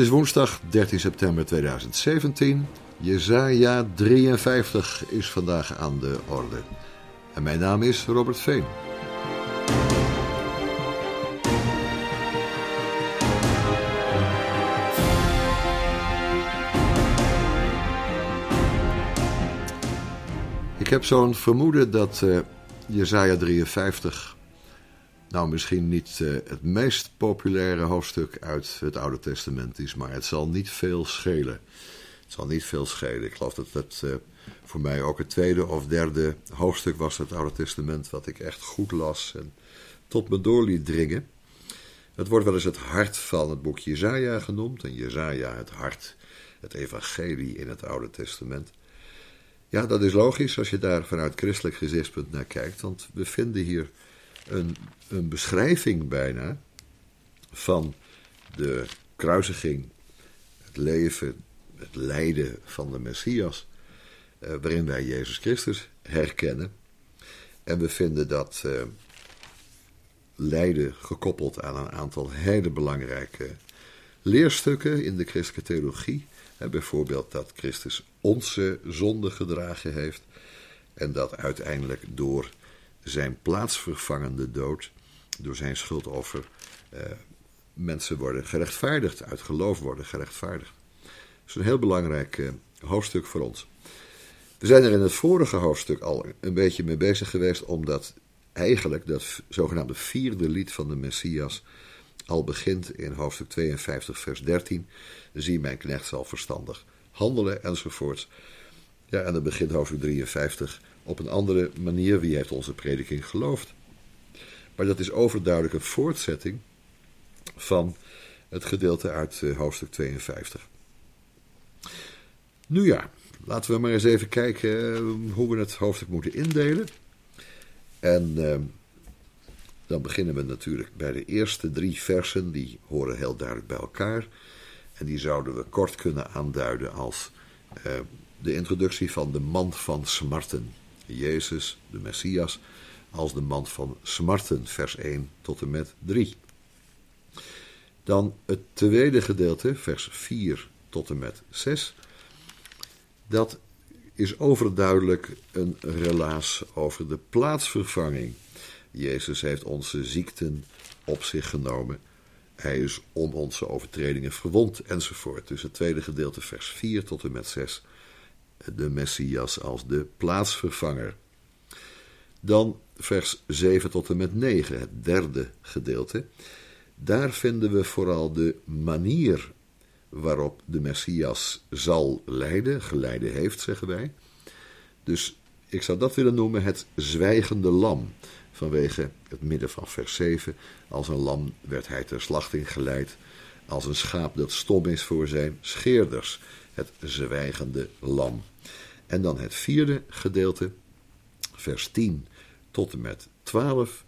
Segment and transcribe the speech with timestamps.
[0.00, 2.66] Is woensdag 13 september 2017.
[2.96, 6.62] Jezaja 53 is vandaag aan de orde.
[7.34, 8.64] En mijn naam is Robert Veen.
[20.78, 22.38] Ik heb zo'n vermoeden dat uh,
[22.86, 24.36] Jezaja 53
[25.30, 30.24] nou misschien niet uh, het meest populaire hoofdstuk uit het Oude Testament is, maar het
[30.24, 31.60] zal niet veel schelen.
[32.22, 33.24] Het zal niet veel schelen.
[33.24, 34.14] Ik geloof dat het uh,
[34.64, 38.62] voor mij ook het tweede of derde hoofdstuk was het Oude Testament, wat ik echt
[38.62, 39.52] goed las en
[40.08, 41.28] tot me door liet dringen.
[42.14, 46.16] Het wordt wel eens het hart van het boek Jezaja genoemd, en Jezaja het hart,
[46.60, 48.70] het evangelie in het Oude Testament.
[49.68, 53.62] Ja, dat is logisch als je daar vanuit christelijk gezichtspunt naar kijkt, want we vinden
[53.62, 53.90] hier
[54.50, 54.76] een,
[55.08, 56.60] een beschrijving bijna
[57.52, 57.94] van
[58.56, 59.88] de kruisiging,
[60.62, 61.44] het leven,
[61.76, 63.66] het lijden van de Messias,
[64.38, 66.72] eh, waarin wij Jezus Christus herkennen.
[67.64, 68.82] En we vinden dat eh,
[70.34, 73.50] lijden gekoppeld aan een aantal hele belangrijke
[74.22, 76.26] leerstukken in de christelijke theologie.
[76.56, 80.22] Eh, bijvoorbeeld dat Christus onze zonde gedragen heeft
[80.94, 82.50] en dat uiteindelijk door
[83.10, 84.90] zijn plaatsvervangende dood,
[85.38, 86.48] door zijn schuldoffer,
[86.88, 87.02] eh,
[87.72, 90.72] mensen worden gerechtvaardigd, uit geloof worden gerechtvaardigd.
[91.02, 92.48] Dat is een heel belangrijk eh,
[92.80, 93.68] hoofdstuk voor ons.
[94.58, 98.14] We zijn er in het vorige hoofdstuk al een beetje mee bezig geweest, omdat
[98.52, 101.62] eigenlijk dat zogenaamde vierde lied van de Messias
[102.26, 104.88] al begint in hoofdstuk 52, vers 13.
[105.32, 108.28] Zie mijn knecht zal verstandig handelen enzovoorts.
[109.06, 112.20] Ja, en dan begint hoofdstuk 53 op een andere manier.
[112.20, 113.74] Wie heeft onze prediking geloofd?
[114.74, 116.58] Maar dat is overduidelijk een voortzetting
[117.56, 117.96] van
[118.48, 120.68] het gedeelte uit uh, hoofdstuk 52.
[122.66, 123.10] Nu ja,
[123.44, 126.86] laten we maar eens even kijken uh, hoe we het hoofdstuk moeten indelen.
[128.00, 128.56] En uh,
[129.86, 134.28] dan beginnen we natuurlijk bij de eerste drie versen, die horen heel duidelijk bij elkaar.
[134.94, 137.30] En die zouden we kort kunnen aanduiden als
[138.38, 140.72] de introductie van de man van smarten.
[141.16, 142.58] Jezus, de Messias,
[143.10, 146.34] als de man van smarten, vers 1 tot en met 3.
[148.04, 151.94] Dan het tweede gedeelte, vers 4 tot en met 6.
[153.26, 153.58] Dat
[154.14, 158.34] is overduidelijk een relaas over de plaatsvervanging.
[158.90, 160.64] Jezus heeft onze ziekten
[161.04, 162.00] op zich genomen.
[162.54, 165.48] Hij is om onze overtredingen verwond enzovoort.
[165.48, 167.82] Dus het tweede gedeelte, vers 4 tot en met 6
[168.74, 171.16] de Messias als de plaatsvervanger.
[172.40, 176.24] Dan vers 7 tot en met 9, het derde gedeelte.
[176.94, 179.52] Daar vinden we vooral de manier
[180.08, 184.12] waarop de Messias zal leiden, geleiden heeft, zeggen wij.
[185.04, 188.12] Dus ik zou dat willen noemen het zwijgende lam.
[188.52, 190.56] Vanwege het midden van vers 7.
[190.88, 193.16] Als een lam werd hij ter slachting geleid.
[193.66, 196.40] Als een schaap dat stom is voor zijn scheerders.
[196.72, 198.42] Het zwijgende lam.
[199.10, 200.70] En dan het vierde gedeelte,
[201.54, 202.26] vers 10
[202.70, 204.04] tot en met 12.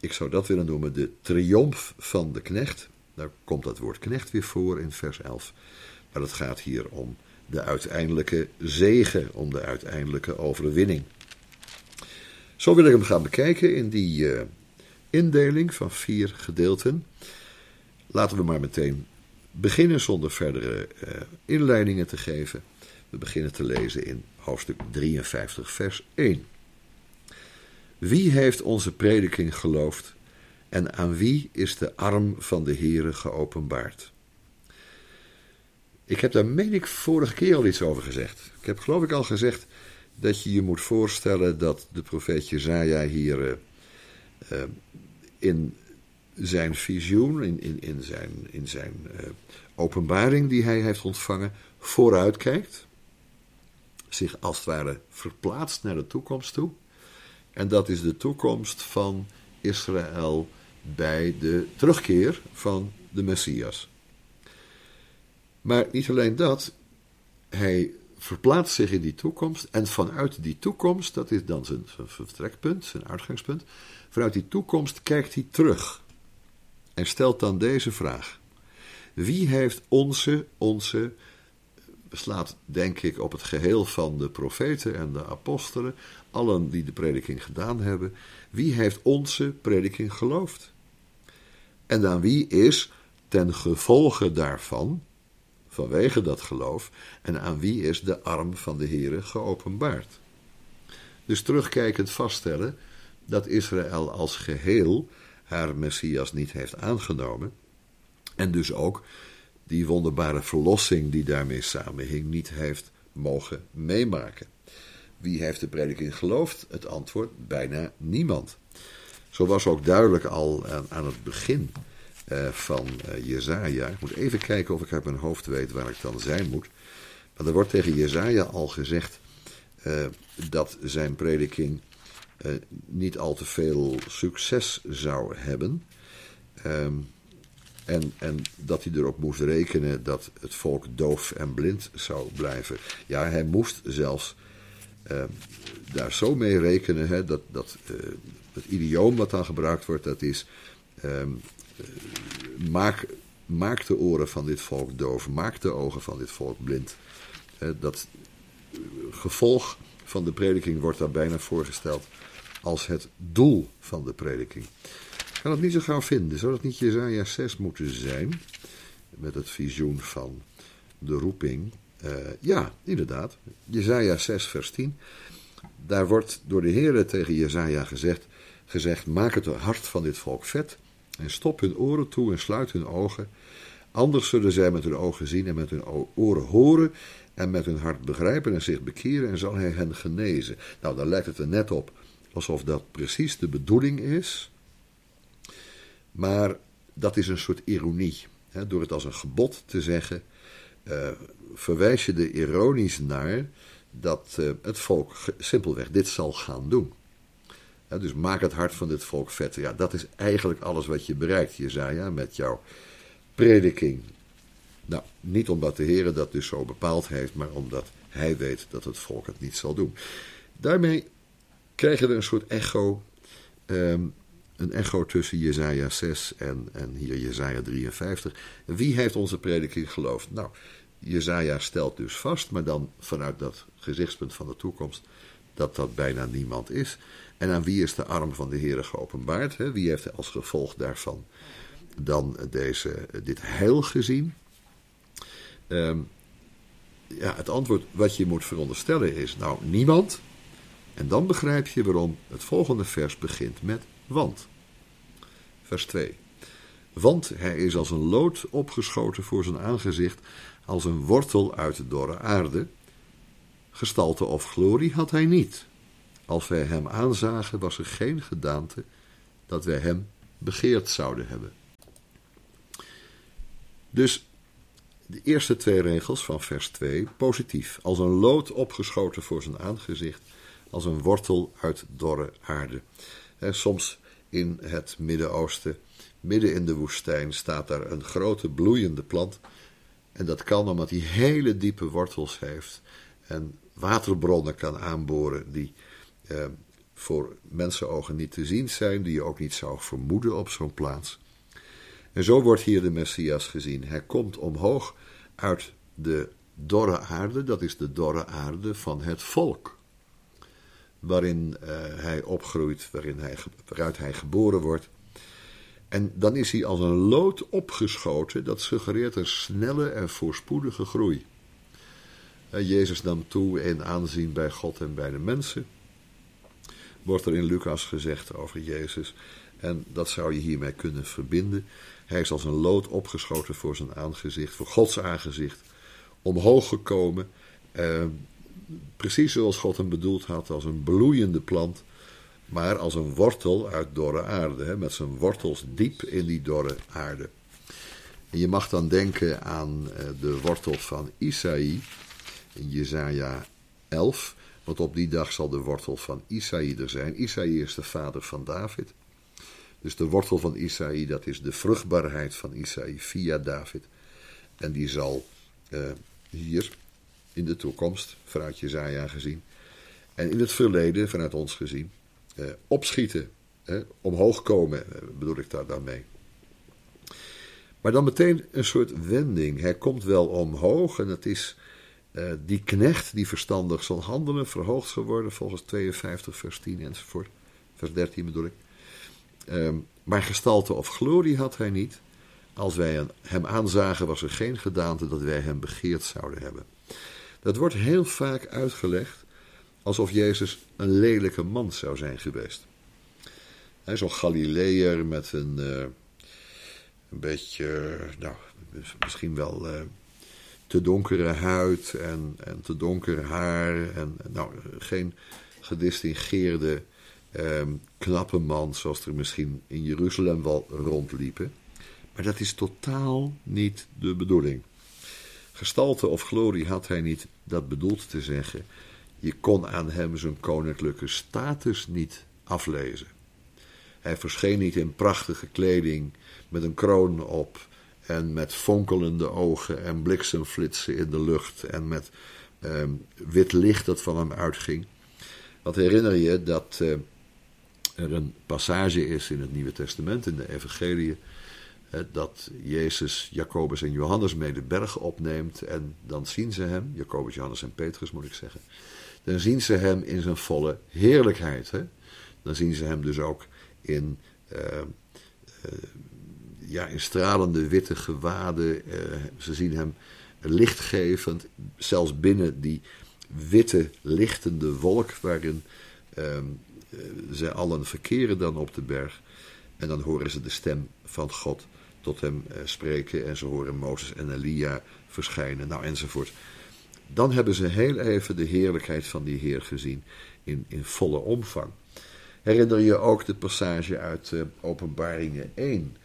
[0.00, 2.88] Ik zou dat willen noemen de triomf van de knecht.
[3.14, 5.52] Daar komt dat woord knecht weer voor in vers 11.
[6.12, 7.16] Maar het gaat hier om
[7.46, 11.02] de uiteindelijke zegen, om de uiteindelijke overwinning.
[12.56, 14.40] Zo wil ik hem gaan bekijken in die uh,
[15.10, 17.06] indeling van vier gedeelten.
[18.06, 19.06] Laten we maar meteen
[19.50, 21.10] beginnen zonder verdere uh,
[21.44, 22.62] inleidingen te geven.
[23.10, 26.46] We beginnen te lezen in hoofdstuk 53, vers 1.
[27.98, 30.14] Wie heeft onze prediking geloofd
[30.68, 34.12] en aan wie is de arm van de Heere geopenbaard?
[36.04, 38.50] Ik heb daar, meen ik, vorige keer al iets over gezegd.
[38.60, 39.66] Ik heb geloof ik al gezegd
[40.14, 43.52] dat je je moet voorstellen dat de profeet Jezaja hier uh,
[44.52, 44.62] uh,
[45.38, 45.76] in
[46.34, 49.26] zijn visioen, in, in, in zijn, in zijn uh,
[49.74, 52.86] openbaring die hij heeft ontvangen, vooruitkijkt
[54.14, 56.70] zich als het ware verplaatst naar de toekomst toe.
[57.50, 59.26] En dat is de toekomst van
[59.60, 60.48] Israël
[60.82, 63.88] bij de terugkeer van de Messias.
[65.60, 66.72] Maar niet alleen dat,
[67.48, 72.08] hij verplaatst zich in die toekomst en vanuit die toekomst, dat is dan zijn, zijn
[72.08, 73.64] vertrekpunt, zijn uitgangspunt,
[74.08, 76.02] vanuit die toekomst kijkt hij terug
[76.94, 78.40] en stelt dan deze vraag.
[79.14, 81.12] Wie heeft onze, onze,
[82.14, 85.94] beslaat denk ik op het geheel van de profeten en de apostelen,
[86.30, 88.14] allen die de prediking gedaan hebben,
[88.50, 90.72] wie heeft onze prediking geloofd?
[91.86, 92.92] En aan wie is
[93.28, 95.02] ten gevolge daarvan,
[95.68, 96.90] vanwege dat geloof,
[97.22, 100.20] en aan wie is de arm van de Heere geopenbaard?
[101.24, 102.78] Dus terugkijkend vaststellen
[103.24, 105.08] dat Israël als geheel
[105.44, 107.52] haar Messias niet heeft aangenomen,
[108.36, 109.02] en dus ook
[109.66, 114.46] die wonderbare verlossing die daarmee samenhing niet heeft mogen meemaken.
[115.18, 116.66] Wie heeft de prediking geloofd?
[116.70, 118.56] Het antwoord: bijna niemand.
[119.30, 121.70] Zo was ook duidelijk al aan, het begin
[122.28, 123.86] uh, van uh, Jezaja.
[123.86, 126.66] Ik moet even kijken of ik uit mijn hoofd weet waar ik dan zijn moet.
[127.36, 129.20] Maar er wordt tegen Jezaja al gezegd
[129.86, 130.06] uh,
[130.50, 131.80] dat zijn prediking
[132.86, 135.82] niet al te veel succes zou hebben.
[136.66, 137.08] Um,
[137.84, 142.76] en, en dat hij erop moest rekenen dat het volk doof en blind zou blijven.
[143.06, 144.34] Ja, hij moest zelfs
[145.12, 145.24] uh,
[145.92, 147.96] daar zo mee rekenen hè, dat, dat uh,
[148.52, 150.46] het idioom wat dan gebruikt wordt, dat is.
[151.04, 151.10] Uh,
[152.70, 153.06] maak,
[153.46, 156.96] maak de oren van dit volk doof, maak de ogen van dit volk blind.
[157.80, 158.06] dat
[159.10, 162.06] gevolg van de prediking wordt daar bijna voorgesteld
[162.62, 164.64] als het doel van de prediking
[165.44, 166.38] kan het niet zo gauw vinden.
[166.38, 168.40] Zou dat niet Jezaja 6 moeten zijn?
[169.10, 170.42] Met het visioen van
[170.98, 171.72] de roeping.
[172.04, 172.10] Uh,
[172.40, 173.36] ja, inderdaad.
[173.64, 174.96] Jezaja 6 vers 10.
[175.86, 178.26] Daar wordt door de Heer tegen Jezaja gezegd,
[178.64, 179.06] gezegd...
[179.06, 180.78] Maak het hart van dit volk vet
[181.18, 183.28] en stop hun oren toe en sluit hun ogen...
[183.90, 186.92] Anders zullen zij met hun ogen zien en met hun oren horen
[187.34, 190.56] en met hun hart begrijpen en zich bekeren en zal hij hen genezen.
[190.80, 191.92] Nou, dan lijkt het er net op
[192.32, 194.50] alsof dat precies de bedoeling is
[196.14, 196.56] maar
[196.92, 198.26] dat is een soort ironie.
[198.48, 198.66] Hè?
[198.66, 200.22] Door het als een gebod te zeggen,
[200.84, 201.08] uh,
[201.54, 203.48] verwijs je er ironisch naar
[203.90, 206.92] dat uh, het volk simpelweg dit zal gaan doen.
[207.88, 209.54] dus maak het hart van dit volk vet.
[209.54, 212.62] Ja, dat is eigenlijk alles wat je bereikt, Jezaja, met jouw
[213.34, 214.00] prediking.
[214.86, 218.84] Nou, niet omdat de Heer dat dus zo bepaald heeft, maar omdat hij weet dat
[218.84, 219.94] het volk het niet zal doen.
[220.52, 221.04] Daarmee
[221.74, 223.02] krijgen we een soort echo
[223.66, 224.14] um,
[224.56, 228.32] een echo tussen Jezaja 6 en, en hier Jezaja 53.
[228.64, 230.30] Wie heeft onze prediking geloofd?
[230.30, 230.48] Nou,
[230.98, 235.08] Jezaja stelt dus vast, maar dan vanuit dat gezichtspunt van de toekomst,
[235.54, 236.98] dat dat bijna niemand is.
[237.38, 239.56] En aan wie is de arm van de Heer geopenbaard?
[239.56, 239.72] Hè?
[239.72, 241.24] Wie heeft als gevolg daarvan
[242.00, 244.34] dan deze, dit heil gezien?
[245.68, 246.08] Um,
[247.06, 250.20] ja, het antwoord wat je moet veronderstellen is, nou, niemand.
[250.94, 254.46] En dan begrijp je waarom het volgende vers begint met want.
[255.62, 256.16] Vers 2.
[256.92, 260.20] Want hij is als een lood opgeschoten voor zijn aangezicht,
[260.64, 262.66] als een wortel uit de dorre aarde.
[263.70, 265.66] Gestalte of glorie had hij niet.
[266.26, 268.84] Als wij hem aanzagen, was er geen gedaante
[269.46, 270.08] dat wij hem
[270.38, 271.52] begeerd zouden hebben.
[273.90, 274.26] Dus
[275.06, 277.78] de eerste twee regels van vers 2, positief.
[277.82, 280.22] Als een lood opgeschoten voor zijn aangezicht,
[280.70, 282.82] als een wortel uit dorre aarde.
[283.52, 283.98] Soms
[284.28, 285.76] in het Midden-Oosten,
[286.20, 289.40] midden in de woestijn, staat daar een grote bloeiende plant.
[290.12, 292.82] En dat kan omdat hij hele diepe wortels heeft
[293.26, 295.72] en waterbronnen kan aanboren die
[296.26, 296.44] eh,
[296.94, 301.18] voor mensenogen niet te zien zijn, die je ook niet zou vermoeden op zo'n plaats.
[302.12, 303.84] En zo wordt hier de Messias gezien.
[303.84, 304.94] Hij komt omhoog
[305.34, 309.73] uit de dorre aarde, dat is de dorre aarde van het volk
[311.06, 313.36] waarin uh, hij opgroeit, waarin hij,
[313.68, 314.88] waaruit hij geboren wordt.
[315.88, 321.26] En dan is hij als een lood opgeschoten, dat suggereert een snelle en voorspoedige groei.
[322.54, 325.66] Uh, Jezus nam toe in aanzien bij God en bij de mensen.
[327.02, 329.14] Wordt er in Lucas gezegd over Jezus.
[329.56, 331.66] En dat zou je hiermee kunnen verbinden.
[332.06, 335.60] Hij is als een lood opgeschoten voor zijn aangezicht, voor Gods aangezicht.
[336.22, 337.30] Omhoog gekomen.
[337.72, 338.04] Uh,
[338.96, 341.84] precies zoals God hem bedoeld had, als een bloeiende plant,
[342.46, 346.76] maar als een wortel uit dorre aarde, hè, met zijn wortels diep in die dorre
[346.90, 347.28] aarde.
[348.30, 351.80] En je mag dan denken aan eh, de wortel van Isaïe
[352.52, 353.46] in Jezaja
[353.88, 354.36] 11.
[354.64, 357.22] Want op die dag zal de wortel van Isaïe er zijn.
[357.22, 358.92] Isaïe is de vader van David.
[359.80, 363.84] Dus de wortel van Isaïe, dat is de vruchtbaarheid van Isaïe via David.
[364.56, 365.26] En die zal
[365.70, 365.80] uh,
[366.30, 366.70] hier
[367.34, 369.42] in de toekomst, vanuit Jezaja gezien,
[370.14, 371.90] en in het verleden, vanuit ons gezien,
[372.36, 373.30] uh, opschieten,
[374.00, 374.84] omhoog komen,
[375.18, 376.04] bedoel ik daar dan mee.
[377.80, 379.60] Maar dan meteen een soort wending.
[379.60, 381.56] Hij komt wel omhoog en het is
[382.12, 387.28] uh, die knecht die verstandig zal handelen, verhoogd geworden volgens 52 vers 10 enzovoort.
[387.76, 388.52] Vers 13 bedoel ik.
[389.50, 392.00] Um, maar gestalte of glorie had hij niet.
[392.52, 396.64] Als wij hem aanzagen was er geen gedaante dat wij hem begeerd zouden hebben.
[397.44, 399.24] Dat wordt heel vaak uitgelegd
[399.82, 402.66] alsof Jezus een lelijke man zou zijn geweest.
[403.84, 405.80] Zo'n Galileër met een, uh,
[407.10, 408.34] een beetje, nou,
[408.98, 409.80] misschien wel uh,
[410.66, 413.90] te donkere huid en, en te donker haar.
[413.90, 415.14] En nou, geen
[415.60, 416.82] gedistingeerde,
[417.36, 421.52] um, knappe man zoals er misschien in Jeruzalem wel rondliepen.
[422.14, 424.62] Maar dat is totaal niet de bedoeling.
[425.56, 428.66] Gestalte of glorie had hij niet, dat bedoelt te zeggen.
[429.18, 433.06] Je kon aan hem zijn koninklijke status niet aflezen.
[434.00, 436.12] Hij verscheen niet in prachtige kleding,
[436.48, 437.66] met een kroon op
[438.00, 442.10] en met fonkelende ogen en bliksemflitsen in de lucht en met
[442.58, 442.82] eh,
[443.14, 444.86] wit licht dat van hem uitging.
[445.62, 446.90] Wat herinner je dat eh,
[447.94, 451.16] er een passage is in het Nieuwe Testament, in de Evangelie,
[452.12, 457.34] dat Jezus Jacobus en Johannes mee de bergen opneemt en dan zien ze hem, Jacobus,
[457.34, 458.60] Johannes en Petrus moet ik zeggen,
[459.24, 461.70] dan zien ze hem in zijn volle heerlijkheid.
[462.42, 463.46] Dan zien ze hem dus ook
[463.80, 464.18] in,
[464.52, 464.58] uh,
[466.58, 468.82] ja, in stralende witte gewaden.
[468.88, 468.94] Uh,
[469.36, 469.94] ze zien hem
[470.40, 471.46] lichtgevend,
[471.76, 472.80] zelfs binnen die
[473.48, 475.62] witte lichtende wolk waarin
[476.14, 476.44] ehm,
[477.30, 479.22] zij allen verkeren dan op de berg.
[479.76, 481.66] En dan horen ze de stem van God
[482.04, 486.32] tot hem spreken en ze horen Mozes en Elia verschijnen, nou enzovoort.
[487.06, 490.04] Dan hebben ze heel even de heerlijkheid van die Heer gezien
[490.44, 491.70] in, in volle omvang.
[492.42, 495.96] Herinner je ook de passage uit uh, Openbaringen 1?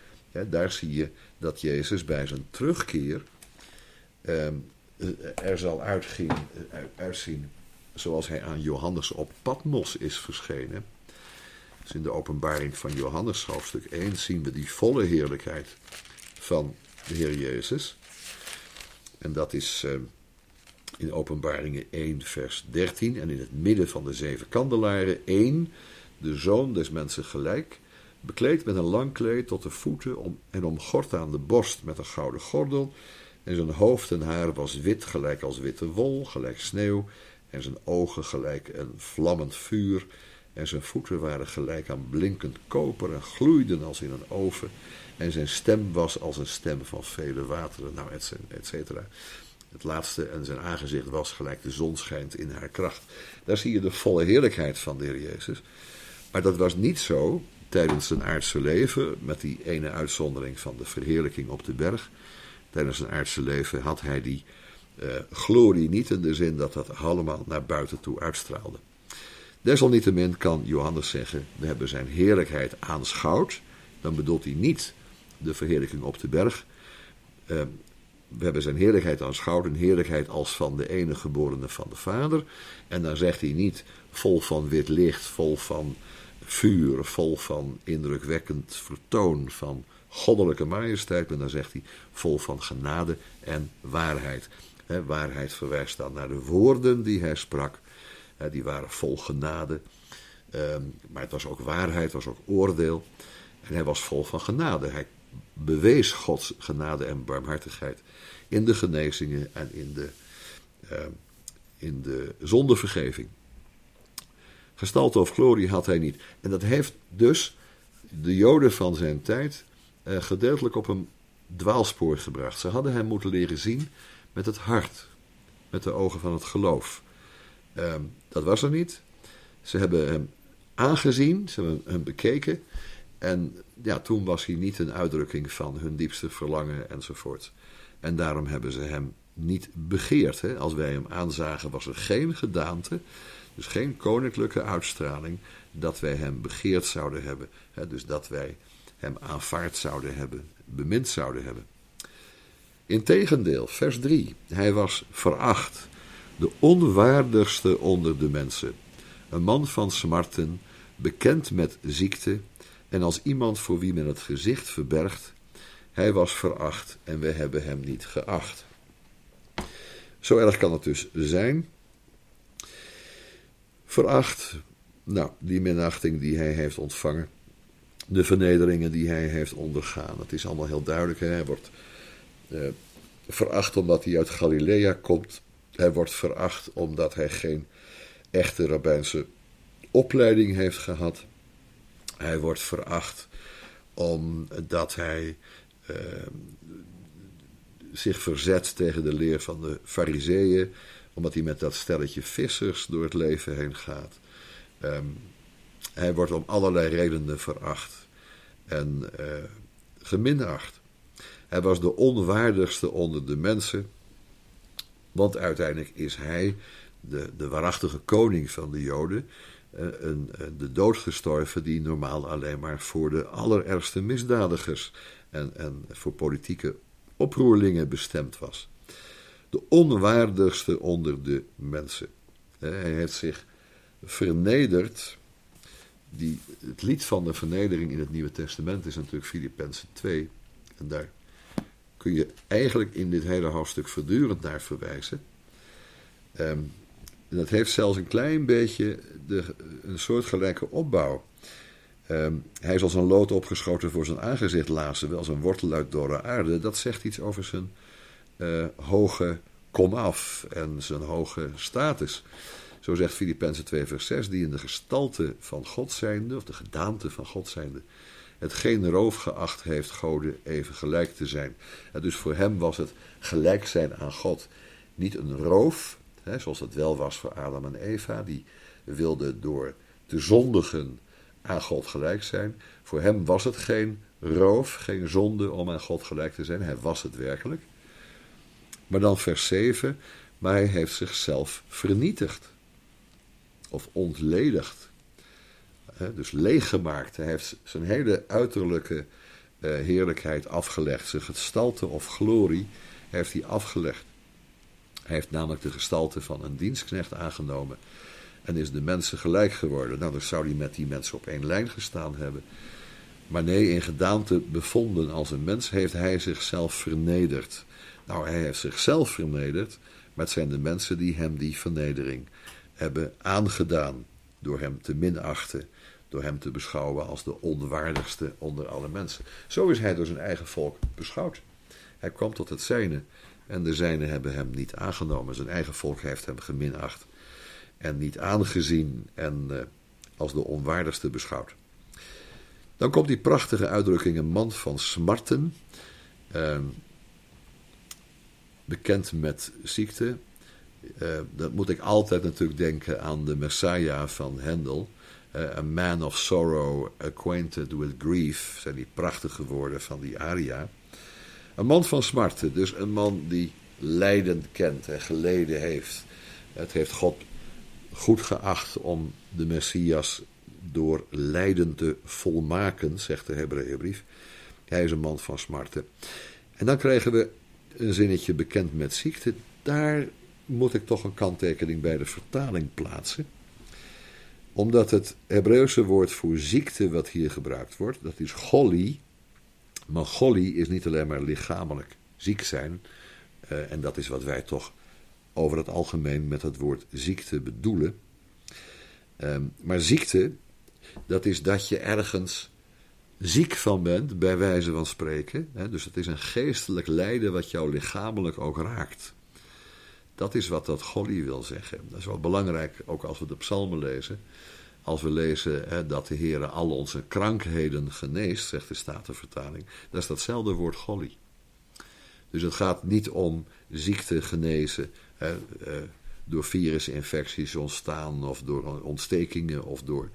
[0.50, 3.24] daar zie je dat Jezus bij zijn terugkeer
[4.22, 4.54] ehm,
[5.36, 5.82] er zal
[6.96, 7.50] uitzien
[7.94, 10.86] zoals hij aan Johannes op Patmos is verschenen.
[11.90, 15.68] Dus in de openbaring van Johannes, hoofdstuk 1, zien we die volle heerlijkheid
[16.34, 16.76] van
[17.08, 17.98] de Heer Jezus.
[19.18, 19.92] En dat is uh,
[20.98, 23.20] in openbaringen 1, vers 13.
[23.20, 25.72] En in het midden van de zeven kandelaren 1
[26.18, 27.80] de zoon des mensen gelijk,
[28.20, 32.06] bekleed met een lang kleed tot de voeten en omgord aan de borst met een
[32.06, 32.94] gouden gordel,
[33.44, 37.06] en zijn hoofd en haar was wit gelijk als witte wol, gelijk sneeuw,
[37.50, 40.06] en zijn ogen gelijk een vlammend vuur,
[40.60, 44.70] en zijn voeten waren gelijk aan blinkend koper en gloeiden als in een oven,
[45.18, 48.12] en zijn stem was als een stem van vele wateren, nou,
[48.48, 49.08] et cetera.
[49.72, 53.02] Het laatste en zijn aangezicht was gelijk de zon schijnt in haar kracht.
[53.44, 55.62] Daar zie je de volle heerlijkheid van de Heer Jezus.
[56.32, 60.86] Maar dat was niet zo tijdens zijn aardse leven, met die ene uitzondering van de
[60.86, 62.10] verheerlijking op de berg.
[62.70, 64.44] Tijdens zijn aardse leven had hij die
[65.04, 68.78] uh, glorie niet in de zin dat dat allemaal naar buiten toe uitstraalde.
[69.62, 73.62] Desalniettemin kan Johannes zeggen: We hebben zijn heerlijkheid aanschouwd.
[74.02, 74.94] Dan bedoelt hij niet
[75.38, 76.66] de verheerlijking op de berg.
[77.48, 77.62] Uh,
[78.28, 82.44] we hebben zijn heerlijkheid aanschouwd, een heerlijkheid als van de enige geborene van de Vader.
[82.88, 85.96] En dan zegt hij niet vol van wit licht, vol van
[86.44, 91.30] vuur, vol van indrukwekkend vertoon van goddelijke majesteit.
[91.30, 94.50] Maar dan zegt hij vol van genade en waarheid.
[95.06, 97.80] waarheid verwijst dan naar de woorden die hij sprak.
[98.52, 99.82] Die waren vol genade.
[100.50, 103.04] Ehm, maar het was ook waarheid, het was ook oordeel.
[103.62, 104.88] En hij was vol van genade.
[104.88, 105.08] Hij
[105.54, 108.02] bewees Gods genade en barmhartigheid
[108.48, 110.10] in de genezingen en in de,
[110.92, 110.98] uh,
[111.78, 113.28] in de zondevergeving.
[114.76, 116.22] Gestalte of glorie had hij niet.
[116.42, 117.58] En dat heeft dus
[118.02, 119.64] de Joden van zijn tijd
[120.04, 121.08] uh, gedeeltelijk op een
[121.56, 122.60] dwaalspoor gebracht.
[122.60, 123.90] Ze hadden hem moeten leren zien
[124.34, 125.08] met het hart,
[125.70, 127.02] met de ogen van het geloof.
[127.80, 127.96] Uh,
[128.28, 129.02] dat was er niet.
[129.62, 130.30] Ze hebben hem
[130.76, 132.64] aangezien, ze hebben hem bekeken.
[133.18, 137.52] En ja, toen was hij niet een uitdrukking van hun diepste verlangen enzovoort.
[138.00, 140.42] En daarom hebben ze hem niet begeerd.
[140.42, 140.58] Hè?
[140.58, 143.00] Als wij hem aanzagen, was er geen gedaante,
[143.56, 145.38] dus geen koninklijke uitstraling,
[145.72, 147.50] dat wij hem begeerd zouden hebben.
[147.72, 147.88] Hè?
[147.88, 148.58] Dus dat wij
[148.98, 151.66] hem aanvaard zouden hebben, bemind zouden hebben.
[152.86, 154.36] Integendeel, vers 3.
[154.48, 155.88] Hij was veracht,
[156.40, 158.74] de onwaardigste onder de mensen.
[159.30, 160.62] Een man van smarten,
[160.96, 162.40] bekend met ziekte,
[162.90, 165.34] en als iemand voor wie men het gezicht verbergt.
[165.92, 168.66] Hij was veracht en we hebben hem niet geacht.
[170.20, 171.68] Zo erg kan het dus zijn.
[173.86, 174.56] Veracht,
[175.04, 177.30] nou, die minachting die hij heeft ontvangen,
[178.08, 180.20] de vernederingen die hij heeft ondergaan.
[180.20, 181.20] Het is allemaal heel duidelijk.
[181.20, 181.28] Hè?
[181.28, 181.70] Hij wordt
[182.48, 182.68] eh,
[183.28, 185.42] veracht omdat hij uit Galilea komt.
[185.80, 187.68] Hij wordt veracht omdat hij geen
[188.30, 189.26] echte rabbijnse
[189.92, 191.26] opleiding heeft gehad.
[192.18, 193.28] Hij wordt veracht
[193.94, 195.38] omdat hij
[195.86, 195.96] eh,
[197.92, 200.74] zich verzet tegen de leer van de fariseeën,
[201.14, 204.20] omdat hij met dat stelletje vissers door het leven heen gaat.
[204.80, 205.06] Ehm,
[205.94, 208.08] hij wordt om allerlei redenen veracht
[208.66, 209.26] en uh,
[210.02, 210.80] geminacht.
[211.48, 213.90] Hij was de onwaardigste onder de mensen,
[215.20, 216.56] want uiteindelijk is hij
[217.00, 219.28] de, de waarachtige koning van de Joden.
[219.70, 224.92] Eh, een, een, de dood gestorven die normaal alleen maar voor de allerergste misdadigers
[225.30, 226.76] en, en voor politieke
[227.18, 228.70] oproerlingen bestemd was.
[229.50, 232.08] De onwaardigste onder de mensen.
[232.60, 233.46] Hij heeft zich
[234.04, 235.18] vernederd.
[236.10, 240.30] Die, het lied van de vernedering in het Nieuwe Testament is natuurlijk Filippenzen 2.
[240.78, 241.10] En daar
[242.00, 245.22] kun je eigenlijk in dit hele hoofdstuk voortdurend naar verwijzen.
[246.40, 246.72] Um,
[247.30, 249.44] dat heeft zelfs een klein beetje de,
[249.84, 251.24] een soortgelijke opbouw.
[252.12, 255.92] Um, hij is als een lood opgeschoten voor zijn aangezicht lazen, als een wortel uit
[255.92, 256.60] dorre aarde.
[256.60, 257.72] Dat zegt iets over zijn
[258.38, 259.38] uh, hoge
[259.72, 262.24] komaf en zijn hoge status.
[262.80, 266.54] Zo zegt Filippenzen 2 vers 6, die in de gestalte van God zijnde, of de
[266.54, 267.82] gedaante van God zijnde,
[268.40, 271.56] het geen roof geacht heeft Goden even gelijk te zijn.
[271.92, 274.48] En dus voor hem was het gelijk zijn aan God
[274.96, 278.46] niet een roof, hè, zoals het wel was voor Adam en Eva, die
[278.84, 279.74] wilden door
[280.06, 281.00] te zondigen
[281.42, 282.62] aan God gelijk zijn.
[282.84, 286.62] Voor hem was het geen roof, geen zonde om aan God gelijk te zijn.
[286.62, 287.62] Hij was het werkelijk.
[288.88, 290.00] Maar dan vers 7,
[290.38, 292.50] maar hij heeft zichzelf vernietigd.
[293.70, 294.89] Of ontledigd.
[296.16, 297.18] Dus leeggemaakt.
[297.18, 299.06] Hij heeft zijn hele uiterlijke
[299.60, 301.08] eh, heerlijkheid afgelegd.
[301.08, 302.68] Zijn gestalte of glorie
[303.10, 304.04] heeft hij afgelegd.
[305.04, 307.78] Hij heeft namelijk de gestalte van een dienstknecht aangenomen
[308.42, 310.00] en is de mensen gelijk geworden.
[310.00, 312.44] Nou, dan zou hij met die mensen op één lijn gestaan hebben.
[313.28, 317.66] Maar nee, in gedaante bevonden als een mens heeft hij zichzelf vernederd.
[318.06, 319.80] Nou, hij heeft zichzelf vernederd,
[320.14, 322.28] maar het zijn de mensen die hem die vernedering
[322.74, 324.06] hebben aangedaan.
[324.40, 325.68] Door hem te minachten,
[326.10, 329.26] door hem te beschouwen als de onwaardigste onder alle mensen.
[329.48, 331.42] Zo is hij door zijn eigen volk beschouwd.
[331.98, 333.02] Hij kwam tot het zijne
[333.48, 335.36] en de zijnen hebben hem niet aangenomen.
[335.36, 337.06] Zijn eigen volk heeft hem geminacht
[337.78, 339.60] en niet aangezien en uh,
[340.18, 341.56] als de onwaardigste beschouwd.
[342.78, 345.54] Dan komt die prachtige uitdrukking een man van smarten,
[346.36, 346.60] uh,
[348.66, 350.18] bekend met ziekte.
[351.02, 354.90] Uh, dat moet ik altijd natuurlijk denken aan de Messiah van Hendel.
[355.36, 360.70] A man of sorrow, acquainted with grief, zijn die prachtige woorden van die aria.
[361.56, 366.04] Een man van smarten, dus een man die lijden kent en geleden heeft.
[366.54, 367.22] Het heeft God
[367.92, 370.22] goed geacht om de Messias
[370.72, 374.04] door lijden te volmaken, zegt de Hebreeënbrief.
[374.66, 375.88] Hij is een man van smarten.
[376.56, 377.30] En dan krijgen we
[377.78, 379.34] een zinnetje bekend met ziekte.
[379.62, 380.08] Daar
[380.46, 383.28] moet ik toch een kanttekening bij de vertaling plaatsen.
[384.60, 389.02] Omdat het Hebreeuwse woord voor ziekte wat hier gebruikt wordt, dat is goli.
[389.88, 392.82] Maar goli is niet alleen maar lichamelijk ziek zijn.
[393.52, 394.74] Uh, en dat is wat wij toch
[395.34, 398.00] over het algemeen met het woord ziekte bedoelen.
[399.18, 400.32] Um, maar ziekte,
[401.06, 402.52] dat is dat je ergens
[403.18, 405.50] ziek van bent, bij wijze van spreken.
[405.54, 405.70] Hè?
[405.70, 409.14] Dus het is een geestelijk lijden wat jou lichamelijk ook raakt.
[410.20, 411.80] Dat is wat dat Golly wil zeggen.
[411.90, 414.20] Dat is wel belangrijk, ook als we de psalmen lezen.
[414.82, 419.66] Als we lezen hè, dat de Heer al onze krankheden geneest, zegt de Statenvertaling.
[419.90, 421.16] Dat is datzelfde woord Golly.
[422.30, 425.32] Dus het gaat niet om ziekte genezen uh,
[426.24, 430.10] door virusinfecties ontstaan of door ontstekingen of door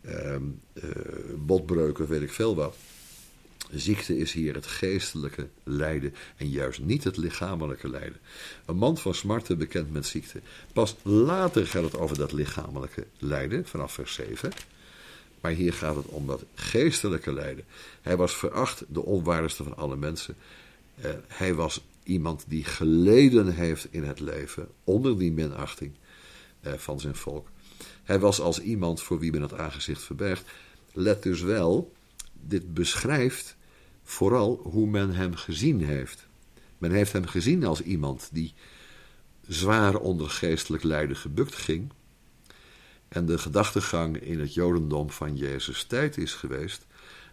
[0.00, 0.36] uh,
[1.36, 2.76] botbreuken, weet ik veel wat.
[3.74, 8.20] Ziekte is hier het geestelijke lijden en juist niet het lichamelijke lijden.
[8.66, 10.40] Een man van smarten bekend met ziekte.
[10.72, 14.50] Pas later gaat het over dat lichamelijke lijden, vanaf vers 7.
[15.40, 17.64] Maar hier gaat het om dat geestelijke lijden.
[18.02, 20.36] Hij was veracht, de onwaardigste van alle mensen.
[21.04, 25.92] Uh, hij was iemand die geleden heeft in het leven onder die minachting
[26.60, 27.48] eh, van zijn volk.
[28.02, 30.44] Hij was als iemand voor wie men het aangezicht verbergt.
[30.92, 31.92] Let dus wel,
[32.32, 33.56] dit beschrijft
[34.12, 36.26] vooral hoe men hem gezien heeft.
[36.78, 38.54] Men heeft hem gezien als iemand die
[39.46, 41.92] zwaar onder geestelijk lijden gebukt ging.
[43.08, 46.86] En de gedachtegang in het Jodendom van Jezus tijd is geweest.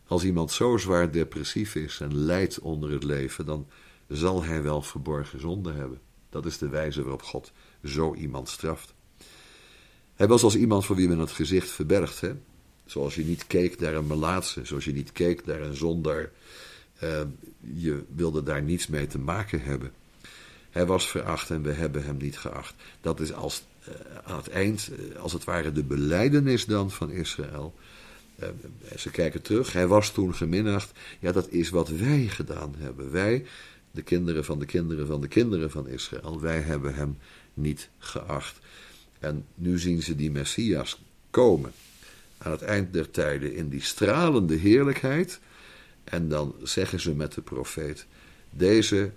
[0.07, 3.67] Als iemand zo zwaar depressief is en lijdt onder het leven, dan
[4.07, 5.99] zal hij wel verborgen zonde hebben.
[6.29, 7.51] Dat is de wijze waarop God
[7.83, 8.93] zo iemand straft.
[10.15, 12.21] Hij was als iemand voor wie men het gezicht verbergt.
[12.21, 12.33] Hè?
[12.85, 16.31] Zoals je niet keek naar een melaatse, zoals je niet keek naar een zondaar.
[17.03, 17.21] Uh,
[17.59, 19.91] je wilde daar niets mee te maken hebben.
[20.69, 22.73] Hij was veracht en we hebben hem niet geacht.
[23.01, 27.11] Dat is als, uh, aan het eind, uh, als het ware, de beleidenis dan van
[27.11, 27.73] Israël.
[28.97, 30.91] ze kijken terug, hij was toen geminacht.
[31.19, 33.11] Ja, dat is wat wij gedaan hebben.
[33.11, 33.45] Wij,
[33.91, 37.17] de kinderen van de kinderen van de kinderen van Israël, wij hebben hem
[37.53, 38.59] niet geacht.
[39.19, 41.71] En nu zien ze die Messias komen
[42.37, 45.39] aan het eind der tijden in die stralende heerlijkheid.
[46.09, 48.05] En dan zeggen ze met de profeet:
[48.49, 49.11] Deze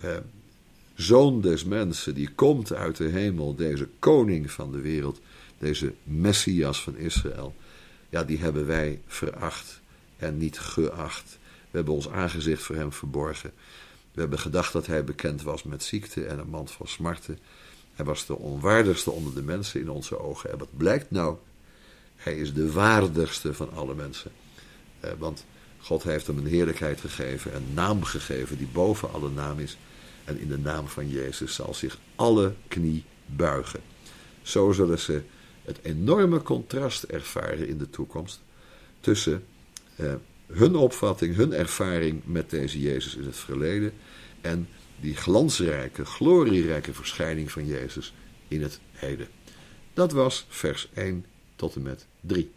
[0.00, 0.16] eh,
[0.94, 5.20] zoon des mensen, die komt uit de hemel, deze koning van de wereld,
[5.58, 7.54] deze Messias van Israël,
[8.08, 9.80] ja, die hebben wij veracht
[10.16, 11.38] en niet geacht.
[11.70, 13.52] We hebben ons aangezicht voor hem verborgen.
[14.12, 17.38] We hebben gedacht dat hij bekend was met ziekte en een mand van smarten.
[17.94, 20.50] Hij was de onwaardigste onder de mensen in onze ogen.
[20.50, 21.36] En wat blijkt nou?
[22.16, 24.32] Hij is de waardigste van alle mensen.
[25.00, 25.44] Eh, want
[25.82, 29.76] God heeft hem een heerlijkheid gegeven, een naam gegeven die boven alle naam is.
[30.24, 33.80] En in de naam van Jezus zal zich alle knie buigen.
[34.42, 35.22] Zo zullen ze
[35.62, 38.40] het enorme contrast ervaren in de toekomst
[39.00, 39.44] tussen
[39.96, 40.14] eh,
[40.46, 43.92] hun opvatting, hun ervaring met deze Jezus in het verleden
[44.40, 44.68] en
[45.00, 48.14] die glansrijke, glorierijke verschijning van Jezus
[48.48, 49.28] in het heden.
[49.94, 51.24] Dat was vers 1
[51.56, 52.50] tot en met 3.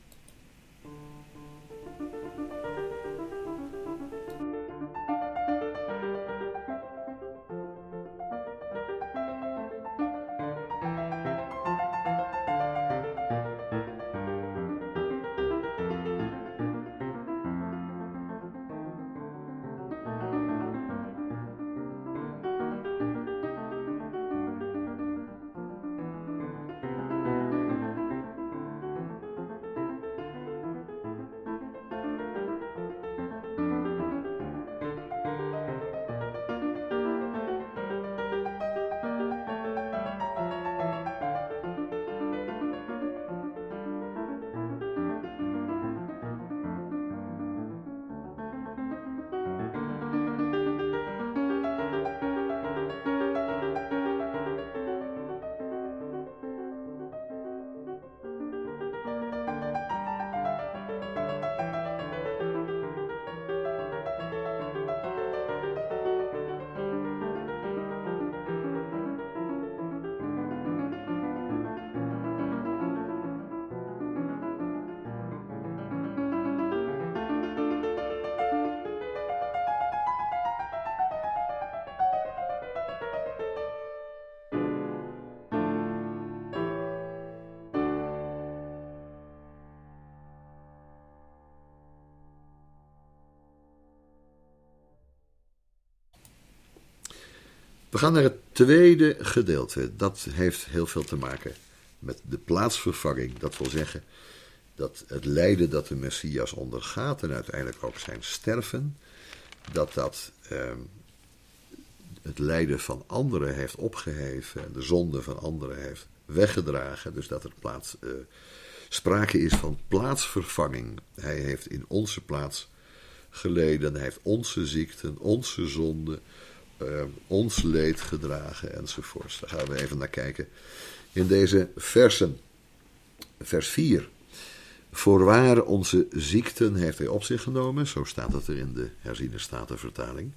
[97.96, 99.96] We gaan naar het tweede gedeelte.
[99.96, 101.54] Dat heeft heel veel te maken
[102.00, 103.40] met de plaatsvervanging.
[103.40, 104.04] Dat wil zeggen
[104.76, 108.98] dat het lijden dat de Messias ondergaat en uiteindelijk ook zijn sterven,
[109.72, 110.72] dat dat eh,
[112.22, 117.14] het lijden van anderen heeft opgeheven en de zonde van anderen heeft weggedragen.
[117.14, 118.10] Dus dat er plaats, eh,
[118.90, 121.00] sprake is van plaatsvervanging.
[121.14, 122.70] Hij heeft in onze plaats
[123.30, 126.20] geleden, hij heeft onze ziekten, onze zonden
[126.78, 129.40] uh, ons leed gedragen enzovoorts.
[129.40, 130.48] Daar gaan we even naar kijken
[131.12, 132.40] in deze versen.
[133.42, 134.10] Vers 4.
[134.92, 139.40] Voorwaar onze ziekten heeft hij op zich genomen, zo staat het er in de herziene
[139.40, 140.32] statenvertaling.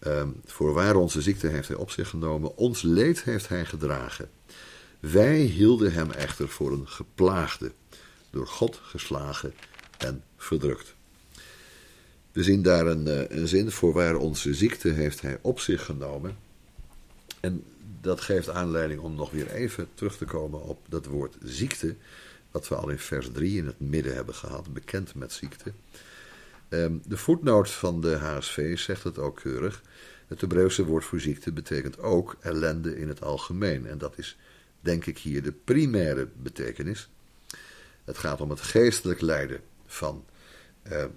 [0.00, 4.30] Um, voorwaar onze ziekte heeft hij op zich genomen, ons leed heeft hij gedragen.
[5.00, 7.72] Wij hielden hem echter voor een geplaagde,
[8.30, 9.54] door God geslagen
[9.98, 10.95] en verdrukt.
[12.36, 15.84] We zien daar een, eh, een zin voor waar onze ziekte heeft hij op zich
[15.84, 16.36] genomen.
[17.40, 17.64] En
[18.00, 21.94] dat geeft aanleiding om nog weer even terug te komen op dat woord ziekte,
[22.50, 25.72] wat we al in vers 3 in het midden hebben gehad, bekend met ziekte.
[26.68, 29.82] Ehm, de voetnoot van de HSV zegt het ook keurig.
[30.26, 33.86] Het Hebreeuwse woord voor ziekte betekent ook ellende in het algemeen.
[33.86, 34.36] En dat is,
[34.80, 37.08] denk ik, hier de primaire betekenis.
[38.04, 40.24] Het gaat om het geestelijk lijden van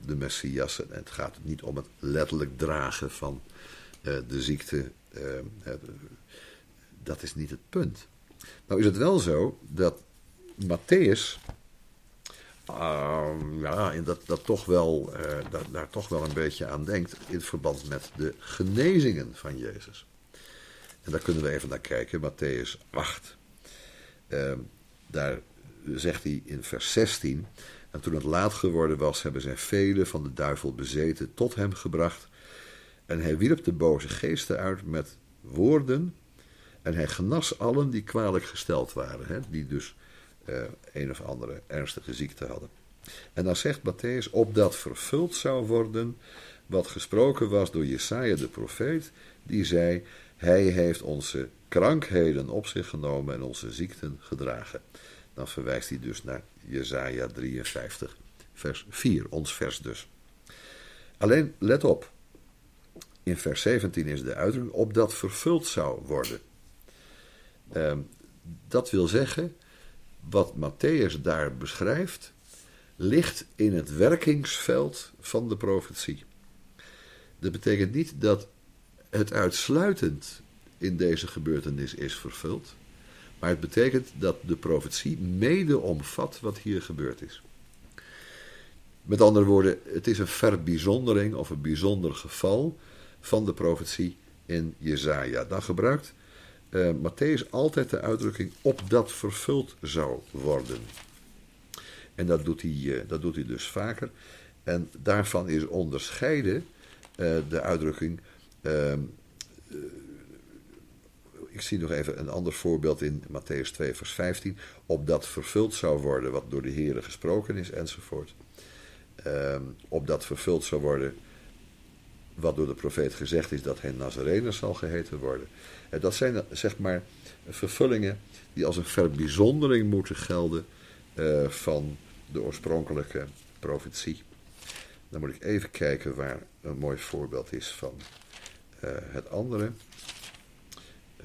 [0.06, 0.82] de Messias.
[0.82, 3.42] En het gaat niet om het letterlijk dragen van
[4.02, 4.92] uh, de ziekte.
[5.12, 5.24] Uh,
[7.04, 8.08] dat is niet het punt.
[8.68, 10.04] Nou is het wel zo dat
[10.68, 11.38] Matthäus
[13.60, 15.14] ja, dat, dat toch wel,
[15.72, 20.06] daar toch wel een beetje aan denkt in verband met de genezingen van Jezus.
[21.02, 23.38] En daar kunnen we even naar kijken, Matthäus 8.
[25.08, 25.40] daar
[25.96, 27.48] zegt hij in vers 16.
[27.92, 31.74] En toen het laat geworden was, hebben zij velen van de duivel bezeten tot hem
[31.74, 32.28] gebracht.
[33.06, 36.16] En hij wierp de boze geesten uit met woorden.
[36.82, 39.96] En hij genas allen die kwalijk gesteld waren, hè, die dus
[40.46, 40.62] uh,
[40.94, 42.70] een of andere ernstige ziekte hadden.
[43.34, 46.18] En dan zegt Matthäus, opdat vervuld zou worden
[46.66, 49.12] wat gesproken was door Jesaja de profeet,
[49.44, 50.04] die zei,
[50.36, 54.82] hij heeft onze krankheden op zich genomen en onze ziekten gedragen.
[55.34, 58.18] Dan verwijst hij dus naar Jesaja 53,
[58.54, 60.10] vers 4, ons vers dus.
[61.18, 62.12] Alleen, let op,
[63.24, 66.40] in vers 17 is de uitdrukking opdat vervuld zou worden.
[67.72, 68.00] Ehm,
[68.68, 69.56] dat wil zeggen,
[70.30, 72.34] wat Matthäus daar beschrijft,
[72.96, 76.24] ligt in het werkingsveld van de profetie.
[77.40, 78.48] Dat betekent niet dat
[79.10, 80.42] het uitsluitend
[80.78, 82.76] in deze gebeurtenis is vervuld.
[83.40, 87.42] Maar het betekent dat de profetie mede omvat wat hier gebeurd is.
[89.02, 92.78] Met andere woorden, het is een verbijzondering of een bijzonder geval
[93.20, 95.44] van de profetie in Jezaja.
[95.44, 96.14] Dan gebruikt
[96.70, 100.80] uh, Matthäus altijd de uitdrukking opdat vervuld zou worden.
[102.16, 104.12] En dat doet hij, uh, dat doet hij dus vaker.
[104.64, 108.20] En daarvan is onderscheiden uh, de uitdrukking
[108.62, 109.00] ehm,
[111.60, 114.58] ik zie nog even een ander voorbeeld in Matthäus 2, vers 15.
[114.86, 118.36] Opdat vervuld zou worden wat door de Heeren gesproken is, enzovoort.
[119.28, 121.16] Um, opdat vervuld zou worden
[122.34, 125.48] wat door de profeet gezegd is dat hij Nazarener zal geheten worden.
[125.90, 127.04] En dat zijn zeg maar
[127.50, 128.20] vervullingen
[128.54, 130.66] die als een verbijzondering moeten gelden
[131.16, 131.98] uh, van
[132.32, 133.26] de oorspronkelijke
[133.60, 134.24] profetie.
[135.10, 137.94] Dan moet ik even kijken waar een mooi voorbeeld is van
[138.84, 139.72] uh, het andere.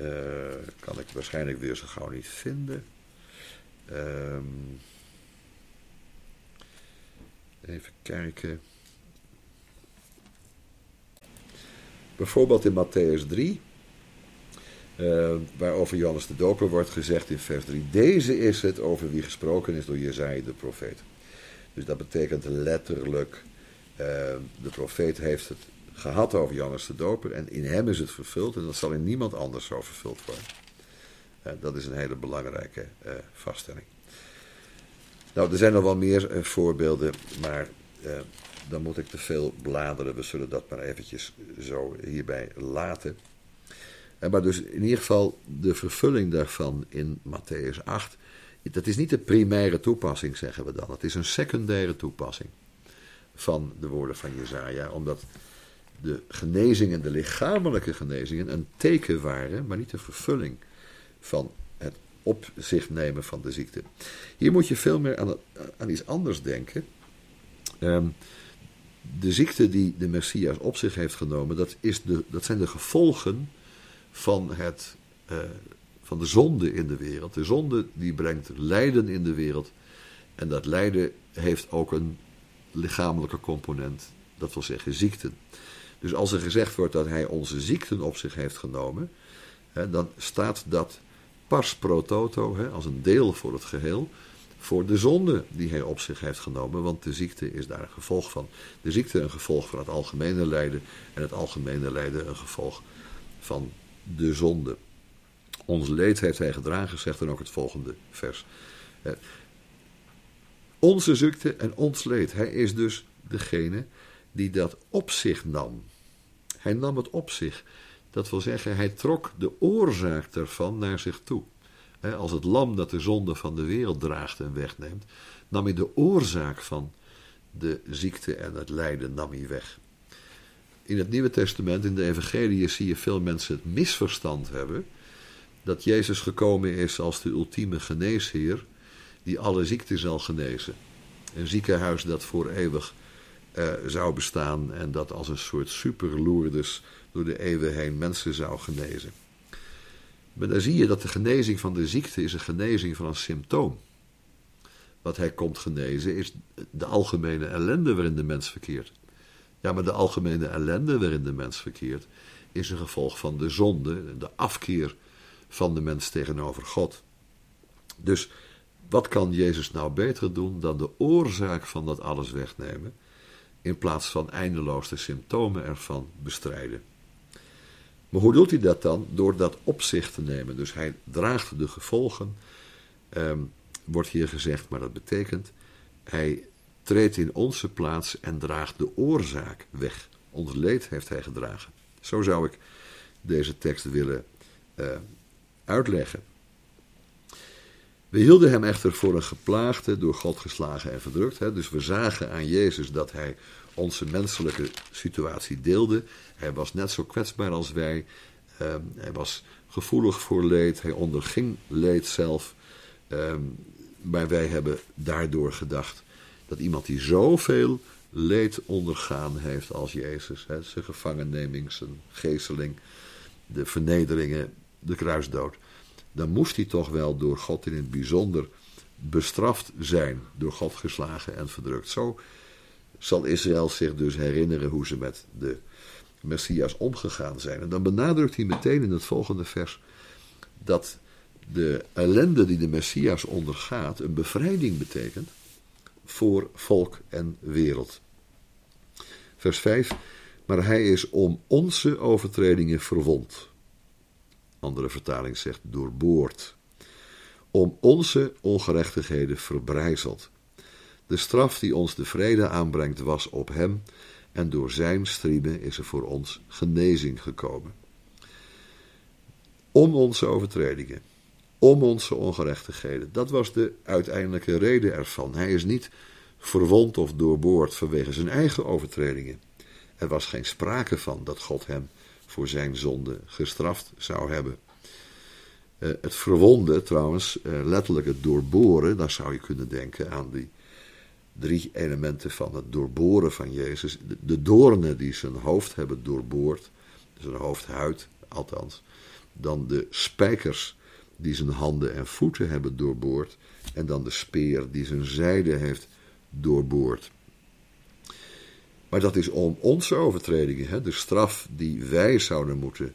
[0.01, 0.09] Uh,
[0.81, 2.85] kan ik waarschijnlijk weer zo gauw niet vinden.
[3.93, 4.81] Um,
[7.67, 8.61] even kijken.
[12.17, 13.61] Bijvoorbeeld in Matthäus 3,
[14.97, 17.85] uh, waarover Johannes de Doper wordt gezegd in vers 3.
[17.91, 21.03] Deze is het over wie gesproken is door Jezaja de profeet.
[21.75, 23.43] Dus dat betekent letterlijk,
[23.93, 24.07] uh,
[24.63, 25.59] de profeet heeft het
[25.95, 29.05] gehad over Johannes de Doper en in hem is het vervuld en dat zal in
[29.05, 30.45] niemand anders zo vervuld worden.
[31.47, 33.85] Uh, dat is een hele belangrijke uh, vaststelling.
[35.33, 37.69] Nou, er zijn nog wel meer uh, voorbeelden, maar
[38.69, 40.15] dan moet ik te veel bladeren.
[40.15, 43.19] We zullen dat maar eventjes zo hierbij laten.
[44.31, 48.17] maar dus in ieder geval de vervulling daarvan in Matthäus 8,
[48.63, 50.91] dat is niet de primaire toepassing, zeggen we dan.
[50.91, 52.49] Het is een secundaire toepassing
[53.35, 55.23] van de woorden van Jezaja, omdat
[56.05, 60.57] de genezingen, de lichamelijke genezingen, een teken waren, maar niet een vervulling
[61.21, 63.83] van het op zich nemen van de ziekte.
[64.37, 65.35] Hier moet je veel meer aan,
[65.77, 66.85] aan iets anders denken.
[67.81, 68.15] Um,
[69.21, 72.67] de ziekte die de Messias op zich heeft genomen, dat, is de, dat zijn de
[72.67, 73.51] gevolgen
[74.11, 74.97] van, het,
[75.33, 75.39] uh,
[76.03, 77.35] van de zonde in de wereld.
[77.35, 79.73] De zonde die brengt lijden in de wereld.
[80.35, 82.19] En dat lijden heeft ook een
[82.71, 85.35] lichamelijke component, dat wil zeggen ziekten.
[86.05, 89.11] Dus als er gezegd wordt dat hij onze ziekten op zich heeft genomen,
[89.91, 90.99] dan staat dat
[91.47, 94.11] pars pro toto, als een deel voor het geheel,
[94.59, 97.89] voor de zonde die hij op zich heeft genomen, want de ziekte is daar een
[97.89, 98.49] gevolg van.
[98.83, 100.83] De ziekte een gevolg van het algemene lijden
[101.15, 102.83] en het algemene lijden een gevolg
[103.41, 103.73] van
[104.17, 104.77] de zonde.
[105.65, 108.47] Ons leed heeft hij gedragen, zegt dan ook het volgende vers.
[110.79, 112.33] Onze ziekte en ons leed.
[112.33, 113.85] Hij is dus degene
[114.33, 115.83] die dat op zich nam.
[116.65, 117.65] Hij nam het op zich.
[118.11, 121.43] Dat wil zeggen, hij trok de oorzaak ervan naar zich toe.
[122.19, 125.05] Als het lam dat de zonde van de wereld draagt en wegneemt,
[125.49, 126.93] nam hij de oorzaak van
[127.51, 129.79] de ziekte en het lijden nam hij weg.
[130.83, 134.87] In het Nieuwe Testament, in de Evangelie, zie je veel mensen het misverstand hebben
[135.63, 138.65] dat Jezus gekomen is als de ultieme geneesheer
[139.23, 140.75] die alle ziekten zal genezen.
[141.37, 142.95] Een ziekenhuis dat voor eeuwig
[143.59, 148.59] uh, zou bestaan en dat als een soort superloerdes door de eeuwen heen mensen zou
[148.59, 149.13] genezen.
[150.33, 153.15] Maar dan zie je dat de genezing van de ziekte is een genezing van een
[153.15, 153.79] symptoom.
[155.03, 156.35] Wat hij komt genezen is
[156.71, 158.93] de algemene ellende waarin de mens verkeert.
[159.61, 162.07] Ja, maar de algemene ellende waarin de mens verkeert
[162.53, 164.97] is een gevolg van de zonde, de afkeer
[165.49, 167.03] van de mens tegenover God.
[167.97, 168.31] Dus
[168.89, 172.95] wat kan Jezus nou beter doen dan de oorzaak van dat alles wegnemen,
[173.65, 176.83] in plaats van eindeloos de symptomen ervan bestrijden?
[178.09, 179.07] Maar hoe doet hij dat dan?
[179.11, 180.57] Door dat op zich te nemen.
[180.57, 182.37] Dus hij draagt de gevolgen,
[183.09, 183.39] ehm,
[183.85, 185.53] wordt hier gezegd, maar dat betekent,
[186.03, 186.43] hij
[186.83, 190.09] treedt in onze plaats en draagt de oorzaak weg.
[190.31, 191.73] Ons leed heeft hij gedragen.
[192.01, 192.59] Zo zou ik
[193.21, 194.25] deze tekst willen
[194.75, 194.87] uh,
[195.65, 196.23] uitleggen.
[198.15, 201.39] We hielden hem echter voor een geplaagde, door God geslagen en verdrukt.
[201.39, 201.53] Hè?
[201.53, 203.37] Dus we zagen aan Jezus dat hij
[203.75, 206.03] onze menselijke situatie deelde.
[206.35, 208.05] Hij was net zo kwetsbaar als wij.
[208.63, 210.83] Um, hij was gevoelig voor leed.
[210.83, 212.55] Hij onderging leed zelf.
[213.09, 213.57] Um,
[214.01, 216.03] maar wij hebben daardoor gedacht
[216.47, 222.77] dat iemand die zoveel leed ondergaan heeft als Jezus, hè, zijn gevangenneming, zijn geesteling,
[223.47, 225.55] de vernederingen, de kruisdood,
[226.15, 228.49] dan moest hij toch wel door God in het bijzonder
[228.97, 231.89] bestraft zijn, door God geslagen en verdrukt.
[231.89, 232.21] Zo
[232.99, 235.57] zal Israël zich dus herinneren hoe ze met de
[236.21, 237.61] Messias omgegaan zijn.
[237.61, 239.81] En dan benadrukt hij meteen in het volgende vers
[240.59, 240.99] dat
[241.53, 245.29] de ellende die de Messias ondergaat een bevrijding betekent
[246.05, 248.01] voor volk en wereld.
[249.37, 249.91] Vers 5.
[250.47, 253.49] Maar hij is om onze overtredingen verwond.
[254.65, 256.57] Andere vertaling zegt doorboord.
[257.51, 260.31] Om onze ongerechtigheden verbrijzeld.
[261.07, 263.83] De straf die ons de vrede aanbrengt was op hem,
[264.33, 267.75] en door zijn striemen is er voor ons genezing gekomen.
[269.73, 271.03] Om onze overtredingen,
[271.59, 273.09] om onze ongerechtigheden.
[273.13, 275.35] Dat was de uiteindelijke reden ervan.
[275.35, 275.91] Hij is niet
[276.39, 279.41] verwond of doorboord vanwege zijn eigen overtredingen.
[279.97, 281.89] Er was geen sprake van dat God hem
[282.35, 284.57] voor zijn zonde gestraft zou hebben.
[285.79, 290.49] Uh, het verwonden, trouwens, uh, letterlijk het doorboren, daar zou je kunnen denken aan die
[291.33, 293.99] drie elementen van het doorboren van Jezus.
[294.09, 296.71] De, de doornen die zijn hoofd hebben doorboord,
[297.21, 298.83] zijn hoofdhuid althans.
[299.33, 300.77] Dan de spijkers
[301.17, 303.37] die zijn handen en voeten hebben doorboord.
[303.75, 305.89] En dan de speer die zijn zijde heeft
[306.31, 307.11] doorboord.
[308.95, 312.95] Maar dat is om onze overtredingen, hè, de straf die wij zouden moeten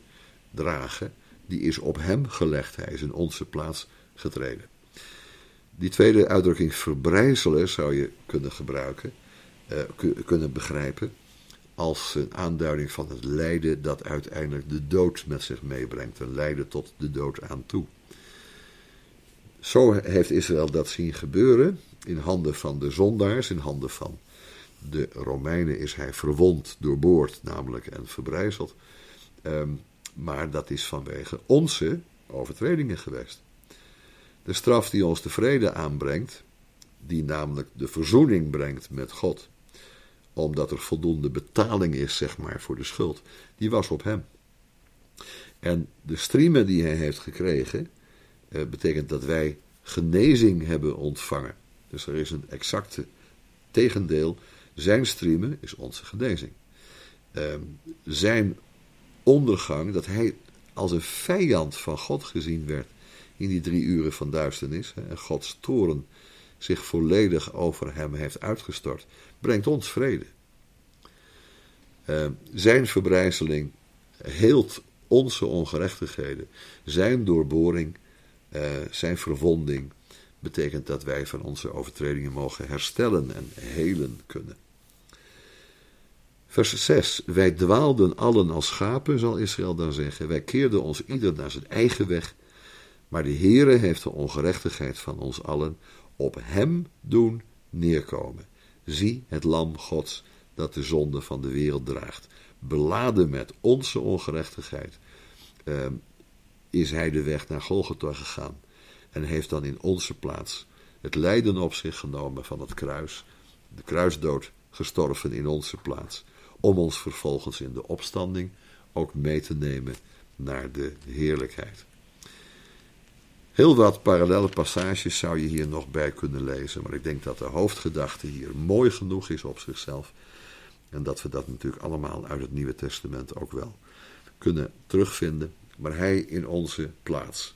[0.52, 1.14] dragen,
[1.46, 2.76] die is op hem gelegd.
[2.76, 4.66] Hij is in onze plaats getreden.
[5.76, 9.14] Die tweede uitdrukking verbrijzelen zou je kunnen gebruiken,
[9.72, 11.12] uh, kunnen begrijpen,
[11.76, 16.20] als een aanduiding van het lijden dat uiteindelijk de dood met zich meebrengt.
[16.20, 17.86] Een lijden tot de dood aan toe.
[19.60, 24.20] Zo heeft Israël dat zien gebeuren in handen van de zondaars, in handen van
[24.90, 28.76] de Romeinen is hij verwond, doorboord namelijk en verbrijzeld.
[29.44, 29.82] Um,
[30.14, 33.42] maar dat is vanwege onze overtredingen geweest.
[34.44, 36.44] De straf die ons de vrede aanbrengt,
[37.06, 39.50] die namelijk de verzoening brengt met God,
[40.34, 43.22] omdat er voldoende betaling is, zeg maar, voor de schuld,
[43.58, 44.26] die was op hem.
[45.60, 47.88] En de striemen die hij heeft gekregen,
[48.50, 51.56] eh, betekent dat wij genezing hebben ontvangen.
[51.90, 53.06] Dus er is een exacte
[53.72, 54.38] tegendeel.
[54.80, 56.52] Zijn streamen is onze genezing.
[57.32, 57.44] Uh,
[58.06, 58.58] zijn
[59.24, 60.36] ondergang, dat hij
[60.74, 62.88] als een vijand van God gezien werd
[63.38, 66.08] in die drie uren van duisternis, en Gods toren
[66.58, 69.06] zich volledig over hem heeft uitgestort,
[69.40, 70.26] brengt ons vrede.
[72.06, 73.72] Uh, zijn verbrijzeling
[74.24, 76.48] heelt onze ongerechtigheden.
[76.84, 77.98] Zijn doorboring,
[78.50, 78.62] uh,
[78.92, 79.92] zijn verwonding
[80.40, 84.56] betekent dat wij van onze overtredingen mogen herstellen en helen kunnen.
[86.52, 87.22] Vers 6.
[87.26, 90.28] Wij dwaalden allen als schapen, zal Israël dan zeggen.
[90.28, 92.36] Wij keerden ons ieder naar zijn eigen weg.
[93.08, 95.78] Maar de Heere heeft de ongerechtigheid van ons allen
[96.16, 98.46] op hem doen neerkomen.
[98.86, 100.24] Zie het lam Gods
[100.54, 102.28] dat de zonde van de wereld draagt.
[102.60, 105.00] Beladen met onze ongerechtigheid
[105.64, 105.86] uh,
[106.70, 108.60] is hij de weg naar Golgotha gegaan
[109.10, 110.68] en heeft dan in onze plaats
[111.02, 113.26] het lijden op zich genomen van het kruis,
[113.76, 116.26] de kruisdood gestorven in onze plaats,
[116.60, 118.50] om ons vervolgens in de opstanding
[118.94, 119.96] ook mee te nemen
[120.36, 121.86] naar de heerlijkheid.
[123.52, 127.38] Heel wat parallele passages zou je hier nog bij kunnen lezen, maar ik denk dat
[127.38, 130.14] de hoofdgedachte hier mooi genoeg is op zichzelf.
[130.90, 133.76] En dat we dat natuurlijk allemaal uit het Nieuwe Testament ook wel
[134.38, 137.56] kunnen terugvinden, maar hij in onze plaats.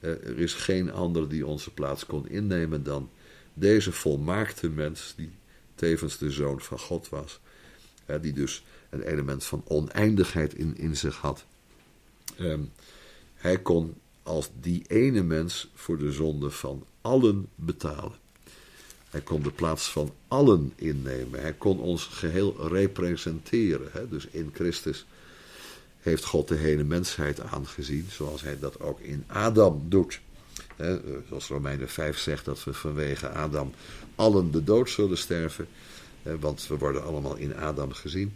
[0.00, 3.10] Eh, er is geen ander die onze plaats kon innemen dan
[3.54, 5.30] deze volmaakte mens, die
[5.74, 7.40] tevens de zoon van God was,
[8.16, 11.44] die dus een element van oneindigheid in, in zich had.
[12.36, 12.60] Ehm,
[13.34, 18.16] hij kon als die ene mens voor de zonde van allen betalen.
[19.10, 21.40] Hij kon de plaats van allen innemen.
[21.40, 23.88] Hij kon ons geheel representeren.
[23.92, 24.08] Hè?
[24.08, 25.06] Dus in Christus
[25.98, 30.20] heeft God de hele mensheid aangezien, zoals hij dat ook in Adam doet.
[30.76, 30.98] Hè?
[31.28, 33.72] Zoals Romeinen 5 zegt dat we vanwege Adam
[34.14, 35.68] allen de dood zullen sterven?
[36.22, 38.34] Want we worden allemaal in Adam gezien.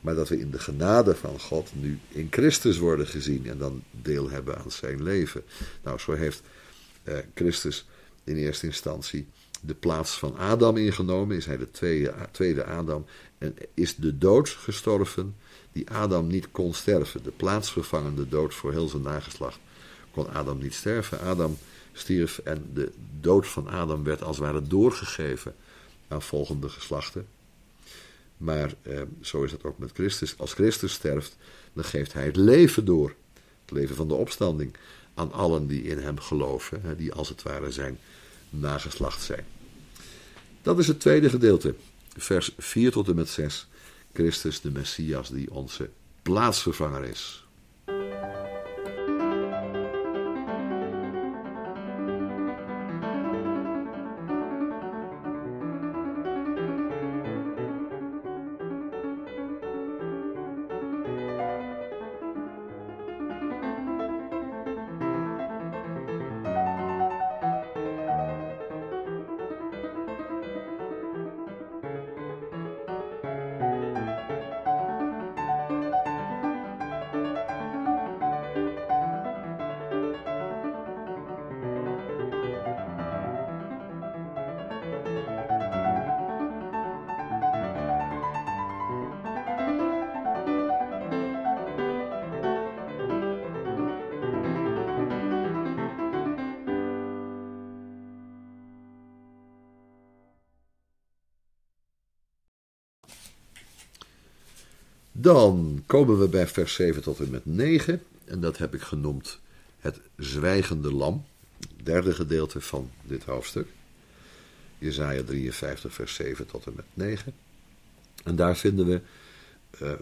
[0.00, 3.82] Maar dat we in de genade van God nu in Christus worden gezien en dan
[3.90, 5.42] deel hebben aan zijn leven.
[5.82, 6.42] Nou, zo heeft
[7.02, 7.86] eh, Christus
[8.24, 9.26] in eerste instantie
[9.66, 11.70] de plaats van Adam ingenomen, is hij de
[12.30, 13.06] tweede, Adam
[13.38, 15.36] en is de dood gestorven
[15.72, 17.22] die Adam niet kon sterven.
[17.22, 19.58] De plaatsvervangende dood voor heel zijn nageslacht
[20.10, 21.20] kon Adam niet sterven.
[21.20, 21.56] Adam
[21.92, 25.54] stierf en de dood van Adam werd als ware doorgegeven
[26.22, 27.26] volgende geslachten.
[28.36, 30.38] Maar eh, zo is het ook met Christus.
[30.38, 31.36] Als Christus sterft,
[31.72, 33.14] dan geeft hij het leven door.
[33.60, 34.76] Het leven van de opstanding.
[35.14, 36.80] Aan allen die in hem geloven.
[36.82, 37.98] Hè, die als het ware zijn
[38.50, 39.46] nageslacht zijn.
[40.62, 41.74] Dat is het tweede gedeelte.
[42.16, 43.66] Vers 4 tot en met 6.
[44.12, 45.90] Christus de Messias die onze
[46.22, 47.43] plaatsvervanger is.
[105.24, 108.02] Dan komen we bij vers 7 tot en met 9.
[108.24, 109.38] En dat heb ik genoemd
[109.78, 111.24] het zwijgende lam.
[111.82, 113.68] Derde gedeelte van dit hoofdstuk.
[114.78, 117.34] Jezaja 53 vers 7 tot en met 9.
[118.24, 119.00] En daar vinden we,
[119.82, 119.92] uh,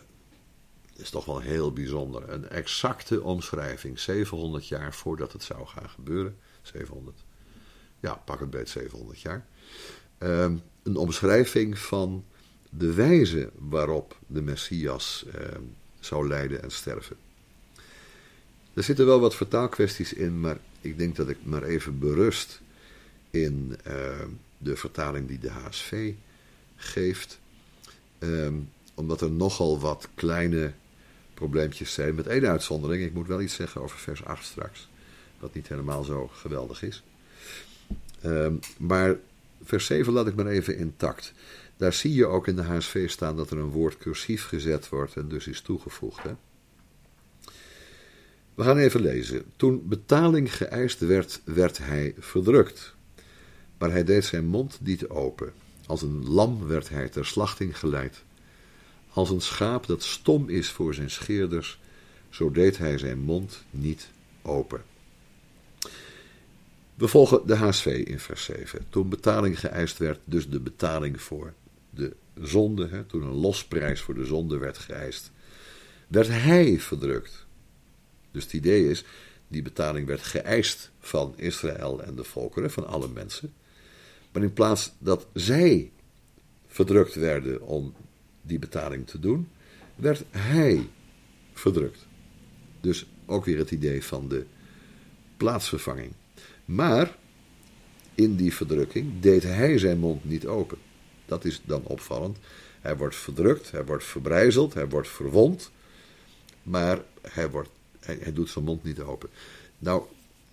[0.97, 3.99] is toch wel heel bijzonder, een exacte omschrijving.
[3.99, 6.37] 700 jaar voordat het zou gaan gebeuren.
[6.63, 7.19] 700,
[8.01, 9.47] ja pak het beet 700 jaar.
[10.19, 10.53] Uh,
[10.83, 12.25] een omschrijving van
[12.79, 15.47] de wijze waarop de Messias eh,
[16.01, 17.17] zou lijden en sterven.
[18.75, 22.61] Er zitten wel wat vertaalkwesties in, maar ik denk dat ik maar even berust
[23.31, 23.95] in eh,
[24.59, 26.13] de vertaling die de HSV
[26.77, 27.41] geeft.
[28.19, 28.55] Ehm,
[28.95, 30.73] omdat er nogal wat kleine
[31.35, 33.05] probleempjes zijn, met één uitzondering.
[33.05, 34.89] Ik moet wel iets zeggen over vers 8 straks,
[35.39, 37.03] wat niet helemaal zo geweldig is.
[38.21, 39.17] Ehm, maar
[39.63, 41.33] vers 7 laat ik maar even intact.
[41.83, 45.17] Daar zie je ook in de HSV staan dat er een woord cursief gezet wordt
[45.17, 46.23] en dus is toegevoegd.
[46.23, 46.33] Hè?
[48.55, 49.43] We gaan even lezen.
[49.57, 52.95] Toen betaling geëist werd, werd hij verdrukt.
[53.79, 55.53] Maar hij deed zijn mond niet open.
[55.87, 58.25] Als een lam werd hij ter slachting geleid.
[59.09, 61.81] Als een schaap dat stom is voor zijn scheerders,
[62.29, 64.11] zo deed hij zijn mond niet
[64.43, 64.83] open.
[66.95, 68.87] We volgen de HSV in vers 7.
[68.89, 71.53] Toen betaling geëist werd, dus de betaling voor
[71.95, 75.31] de zonde, hè, toen een losprijs voor de zonde werd geëist,
[76.09, 77.47] werd hij verdrukt.
[78.31, 79.05] Dus het idee is,
[79.49, 83.53] die betaling werd geëist van Israël en de volkeren, van alle mensen.
[84.33, 85.91] Maar in plaats dat zij
[86.67, 87.95] verdrukt werden om
[88.43, 89.49] die betaling te doen,
[89.95, 90.89] werd hij
[91.53, 92.07] verdrukt.
[92.81, 94.45] Dus ook weer het idee van de
[95.37, 96.13] plaatsvervanging.
[96.65, 97.17] Maar
[98.15, 100.79] in die verdrukking deed hij zijn mond niet open.
[101.33, 102.37] Dat is dan opvallend.
[102.81, 105.71] Hij wordt verdrukt, hij wordt verbrijzeld, hij wordt verwond.
[106.63, 107.69] Maar hij, wordt,
[108.01, 109.29] hij, doet zijn mond niet open.
[109.79, 110.03] Nou,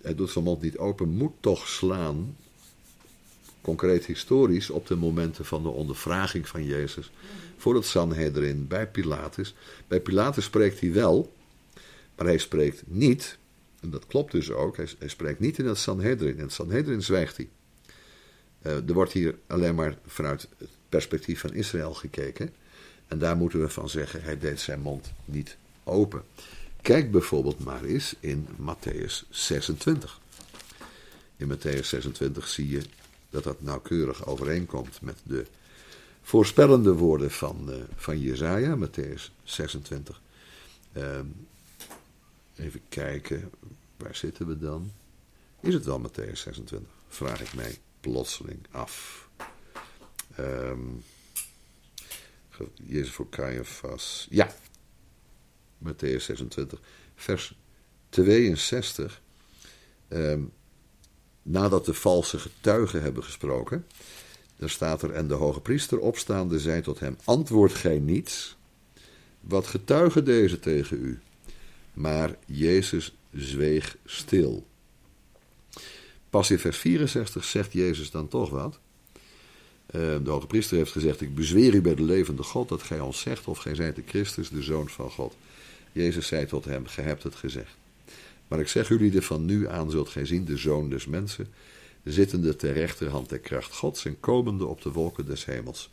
[0.02, 2.36] hij doet zijn mond niet open, moet toch slaan,
[3.60, 7.10] concreet historisch, op de momenten van de ondervraging van Jezus.
[7.56, 9.54] Voor het Sanhedrin, bij Pilatus.
[9.88, 11.32] Bij Pilatus spreekt hij wel,
[12.16, 13.38] maar hij spreekt niet,
[13.80, 16.36] en dat klopt dus ook, hij, hij spreekt niet in het Sanhedrin.
[16.36, 17.48] In het Sanhedrin zwijgt hij.
[18.62, 22.54] Uh, er wordt hier alleen maar vanuit het perspectief van Israël gekeken.
[23.08, 26.22] En daar moeten we van zeggen, hij deed zijn mond niet open.
[26.82, 30.20] Kijk bijvoorbeeld maar eens in Matthäus 26.
[31.36, 32.82] In Matthäus 26 zie je
[33.30, 35.46] dat dat nauwkeurig overeenkomt met de
[36.22, 40.20] voorspellende woorden van, uh, van Jezaja, Matthäus 26.
[40.92, 41.26] Ehm,
[42.56, 43.50] even kijken,
[43.96, 44.92] waar zitten we dan?
[45.60, 46.88] Is het wel Matthäus 26?
[47.08, 49.28] Vraag ik mij plotseling af.
[50.38, 51.02] Um,
[52.74, 54.26] Jezus voor Caiaphas.
[54.30, 54.54] Ja,
[55.78, 56.80] Matthäus 26,
[57.14, 57.54] vers
[58.08, 59.22] 62.
[60.08, 60.52] Um,
[61.42, 63.86] nadat de valse getuigen hebben gesproken,
[64.56, 68.56] dan staat er: En de hoge priester opstaande zei tot hem: Antwoord gij niets?
[69.40, 71.20] Wat getuigen deze tegen u?
[71.92, 74.66] Maar Jezus zweeg stil.
[76.30, 78.78] Pas in vers 64 zegt Jezus dan toch wat.
[79.86, 83.00] Ehm, de hoge priester heeft gezegd: Ik bezweer u bij de levende God dat gij
[83.00, 85.36] ons zegt of gij zijt de Christus, de Zoon van God.
[85.92, 87.76] Jezus zei tot hem: Gij hebt het gezegd.
[88.48, 91.48] Maar ik zeg jullie er van nu aan zult gij zien de Zoon des Mensen,
[92.04, 95.90] zittende ter rechterhand der kracht Gods en komende op de wolken des hemels.